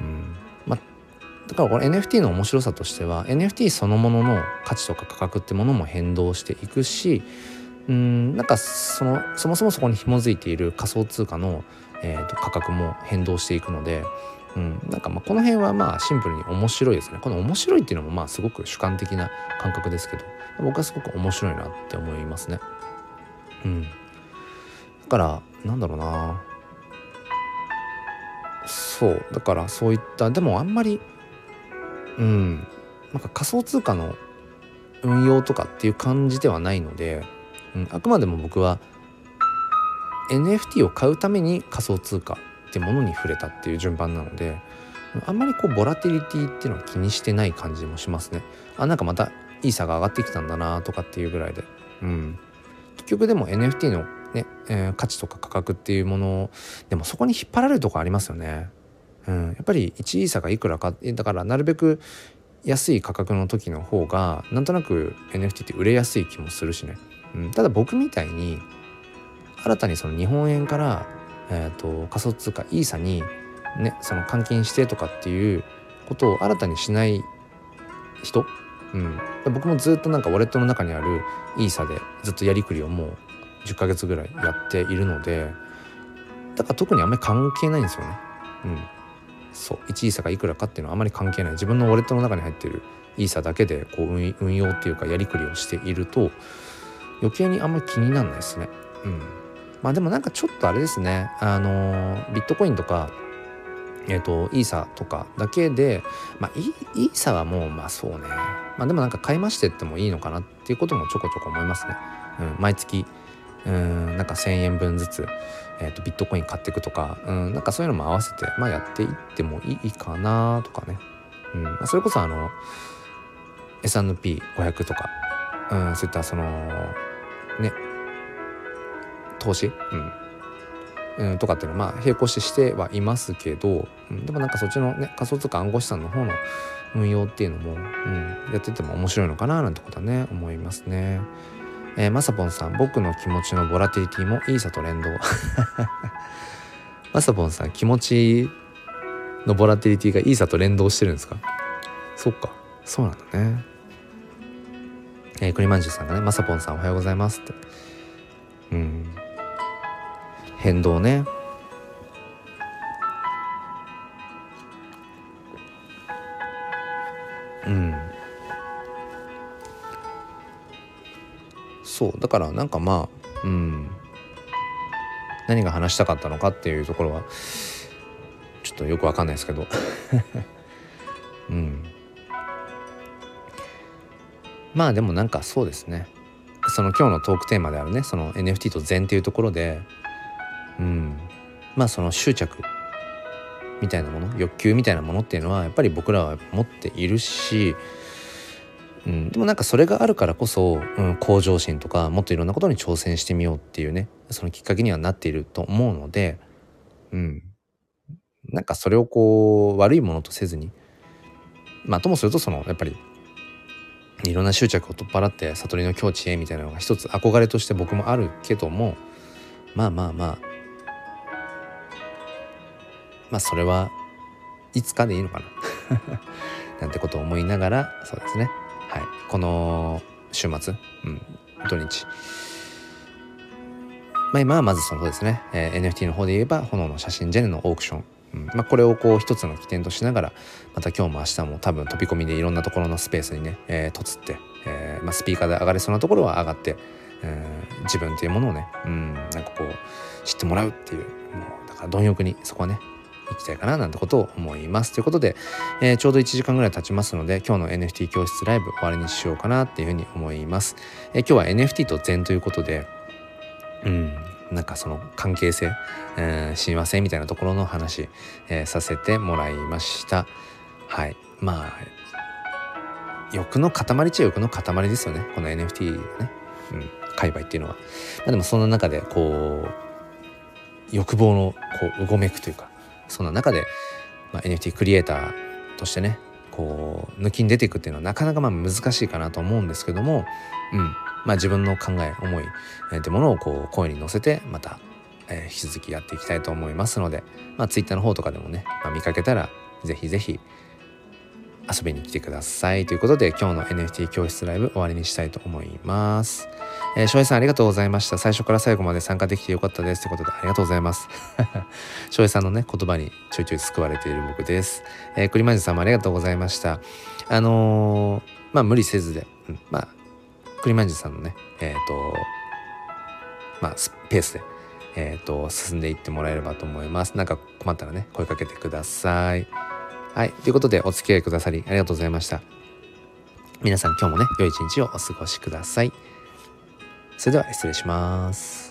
[0.00, 0.36] うん。
[0.66, 7.22] ま、だからこれ NFT の面白さとしては NFT そのものの価値とか価格ってものも変動していくし
[7.88, 11.64] うんなんかそのそもそもそこに紐づいている仮想通貨の、
[12.02, 14.04] えー、と価格も変動していくので、
[14.56, 17.18] うん、なんかまあこの辺はまあシンプルに面白いですね。
[17.20, 19.30] この面白いっていうのもまあすごく主観的な
[19.60, 20.24] 感覚ですけど。
[20.62, 22.60] 僕はすごく面白いなって思いますね。
[23.64, 23.88] うん、だ
[25.08, 26.42] からなんだろうな。
[28.66, 29.26] そう。
[29.32, 31.00] だからそういったでもあんまり
[32.18, 32.66] うん。
[33.12, 34.14] なんか仮想通貨の
[35.02, 37.24] 運用とかっていう感じではないので、
[37.74, 38.78] うん、あくまでも僕は
[40.30, 42.38] NFT を買うために仮想通貨
[42.70, 44.56] ってものに触れたっていう順番なので
[45.26, 48.42] あんまりこうボラティリティっていうのは気にしてない感じもしますね。
[48.76, 51.64] あなんかまたいい差が上がってきたんだなとかっていうぐらいで。
[52.02, 52.38] うん、
[52.96, 56.50] 結局でも NFT のね、えー、価値とか価格っていうもの
[56.88, 58.70] でもそこに引っ張られるとこありますよね。
[59.26, 62.00] うん、やっぱり1イーサがいくらかだからなるべく
[62.64, 66.96] 安い価格の時の方がなんとなく NFT って売れやすい気もするしね、
[67.34, 68.58] うん、ただ僕みたいに
[69.62, 71.06] 新たにその日本円から、
[71.50, 73.22] えーと、仮想通貨イーサに、
[73.78, 75.64] ね、その換金してとかっていう
[76.08, 77.22] ことを新たにしない
[78.22, 78.44] 人、
[78.94, 79.18] うん、
[79.52, 81.22] 僕もずっとなんかウォレットの中にある
[81.58, 83.16] イーサでずっとやりくりをもう
[83.66, 85.50] 10ヶ月ぐらいやっているので
[86.56, 88.18] だから特にあんまり関係ないんですよね。
[88.64, 88.78] うん。
[89.52, 89.78] そう。
[89.90, 91.52] 1イーサがいくらかっていうのはあまり関係ない。
[91.52, 92.82] 自分のウォレットの中に入ってる
[93.16, 96.30] イーサだけでこう運用っていうかやりくりをしていると
[97.22, 98.68] 余計にあんまり気にならないですね。
[99.04, 99.22] うん、
[99.82, 101.30] まあでもなんかちょっとあれですね。
[101.40, 103.10] あのビットコインとか
[104.08, 106.02] えーと、イーサとかだけで、
[106.38, 108.18] まあ、イーサはもうまあそうね、
[108.76, 111.96] まあ、でもなんか買いましてってもいいのかなっていうこともちょこちょこ思いますね。
[112.40, 113.06] うん、毎月
[113.66, 115.26] うんなんか1,000円分ずつ、
[115.80, 120.98] えーと、ビットコイン買っていくとか、うん、なんかそういうのも合わせて、まあ、やっていってもいいかなとかね、
[121.54, 122.48] うんまあ、それこそあの
[123.82, 125.10] S&P500 とか、
[125.70, 126.42] うん、そういったその
[127.60, 127.72] ね
[129.40, 129.72] 投資、
[131.18, 136.32] うん、うん、とかっていうのはまあ並行してしてはいますけど、うん、でもなんかそっちのね仮想通貨暗号資産の方の
[136.94, 141.20] 運用っていうのも、うん、やってても面白いのかななんてことはね思いますね。
[141.96, 145.08] えー、まさぽんさん、僕の気持ちのボラティリティもイーサと連動。
[147.12, 148.48] まさぽんさん、気持ち
[149.44, 151.36] のボラティリティがイーサと連動してるんですか？
[152.14, 152.52] そっか。
[152.84, 153.64] そうなんだね。
[155.40, 157.54] えー、栗まんじゅうさんがね、まさぽんさんおはようございますって。
[158.70, 158.99] うん。
[160.60, 161.24] 変動ね。
[167.66, 167.94] うん。
[171.82, 172.20] そう。
[172.20, 173.08] だからなんかま
[173.42, 173.90] あうん。
[175.48, 177.22] 何が話したかったのかっていうところは
[178.62, 179.66] ちょっとよくわかんないですけど。
[181.48, 181.84] うん。
[184.74, 186.06] まあでもなんかそうですね。
[186.68, 189.80] その今日のトークテーマであるねその NFT と禅っていうところで
[190.80, 191.18] うん。
[191.76, 192.58] まあその執着
[193.80, 197.74] みたいなもの欲求みたいなものっていうのはやっぱり僕らは持っているし、
[199.06, 206.38] うん、でもなんかそれがあるからこそ、うん、向上心とかもっといろんなことに挑戦してみようっていうねそのきっかけにはなっていると思うので、
[207.12, 207.42] うん、
[208.48, 210.70] なんかそれをこう悪いものとせずに
[211.84, 212.96] まあともするとそのやっぱり
[214.24, 218.96] いろんな執着を取っ払って悟りの境地へみたいなのが一つ憧れとして僕もあるけども
[219.74, 220.49] まあまあまあ
[223.30, 223.90] まあそれは
[224.74, 226.00] いつかでいいのかな。
[226.80, 228.50] なんてことを思いながらそうですね。
[228.88, 229.02] はい。
[229.28, 230.00] この
[230.32, 230.74] 週末、
[231.04, 231.22] うん、
[231.68, 232.06] 土日。
[234.32, 238.04] まあ今はまずそのですね、えー、NFT の方で言えば炎の写真ジェネのオークション。
[238.34, 238.46] うん。
[238.54, 240.32] まあ、これをこう一つの起点としながら
[240.74, 246.76] また今日も明日も多分飛び込みでいろんなところのスペースにね、えー、とつって、えーまあ、スピーカーで上がれそうなところは上がって、
[247.22, 251.06] えー、自分というものをね、うん、なんかこう知ってもらうっていうも
[251.64, 252.78] うだから貪欲にそこはね
[253.30, 254.92] 行きたいかななんてことを思います。
[254.92, 255.36] ということで、
[255.80, 260.76] えー、ちょうど1時間ぐらい経ちますので今日の NFT 教室ライブ終わりにしようかなっていうふうに思います。
[261.14, 262.86] えー、今日は NFT と禅ということで
[263.84, 264.12] うん
[264.52, 265.72] なんかその関係性、
[266.16, 268.08] えー、親和性みたいなところの話、
[268.48, 270.26] えー、させてもらいました。
[270.88, 271.16] はい。
[271.40, 272.00] まあ
[273.32, 275.24] 欲の塊っちゃ欲の塊ですよね。
[275.34, 276.32] この NFT のね、
[276.72, 277.76] うん、界隈っていうのは、
[278.18, 279.68] まあ、でもそんな中でこ
[280.92, 282.69] う欲望のこううごめくというか
[283.10, 283.66] そんな中で、
[284.32, 286.18] まあ、NFT クリエイターとしてね
[286.50, 290.24] こう抜きに出ていくっていうのはなかなかまあ難しいかなと思うんですけども
[290.72, 290.94] うん。
[291.24, 292.44] まあ、自分の考え思い、
[292.92, 294.78] えー、というものをこう声に乗せてまた、
[295.28, 297.22] えー、引き続きやっていきたいと思いますので、
[297.56, 299.50] まあ、Twitter の方とかでもね、まあ、見かけたら
[299.84, 300.40] ぜひぜひ
[301.70, 306.48] 遊びに来てくださいということで今日の NFT 教室ライブ終わりにしたいと思います。
[306.96, 308.18] えー、翔平さんありがとうございました。
[308.18, 311.08] 最初から最後まで参加できてよかったですということでありがとうございます。
[312.10, 314.82] 翔平さんのね言葉にちょいちょい救われている僕です。
[315.16, 316.80] えー、栗マジさんもありがとうございました。
[317.28, 319.88] あのー、まあ無理せずで、うん、まあ
[320.62, 322.14] 栗まんじさんのねえっ、ー、と
[323.60, 323.76] まあ
[324.08, 324.42] ペースで
[324.96, 329.46] えっ、ー、と進んでいってもらえればと思いますなんか困ったらね声かけてください
[330.14, 330.32] はい。
[330.32, 332.40] ということでお付き合いくださりありがとうございました。
[333.62, 335.92] 皆さん今日もね良い一日をお過ごしください。
[337.18, 338.69] それでは失礼します。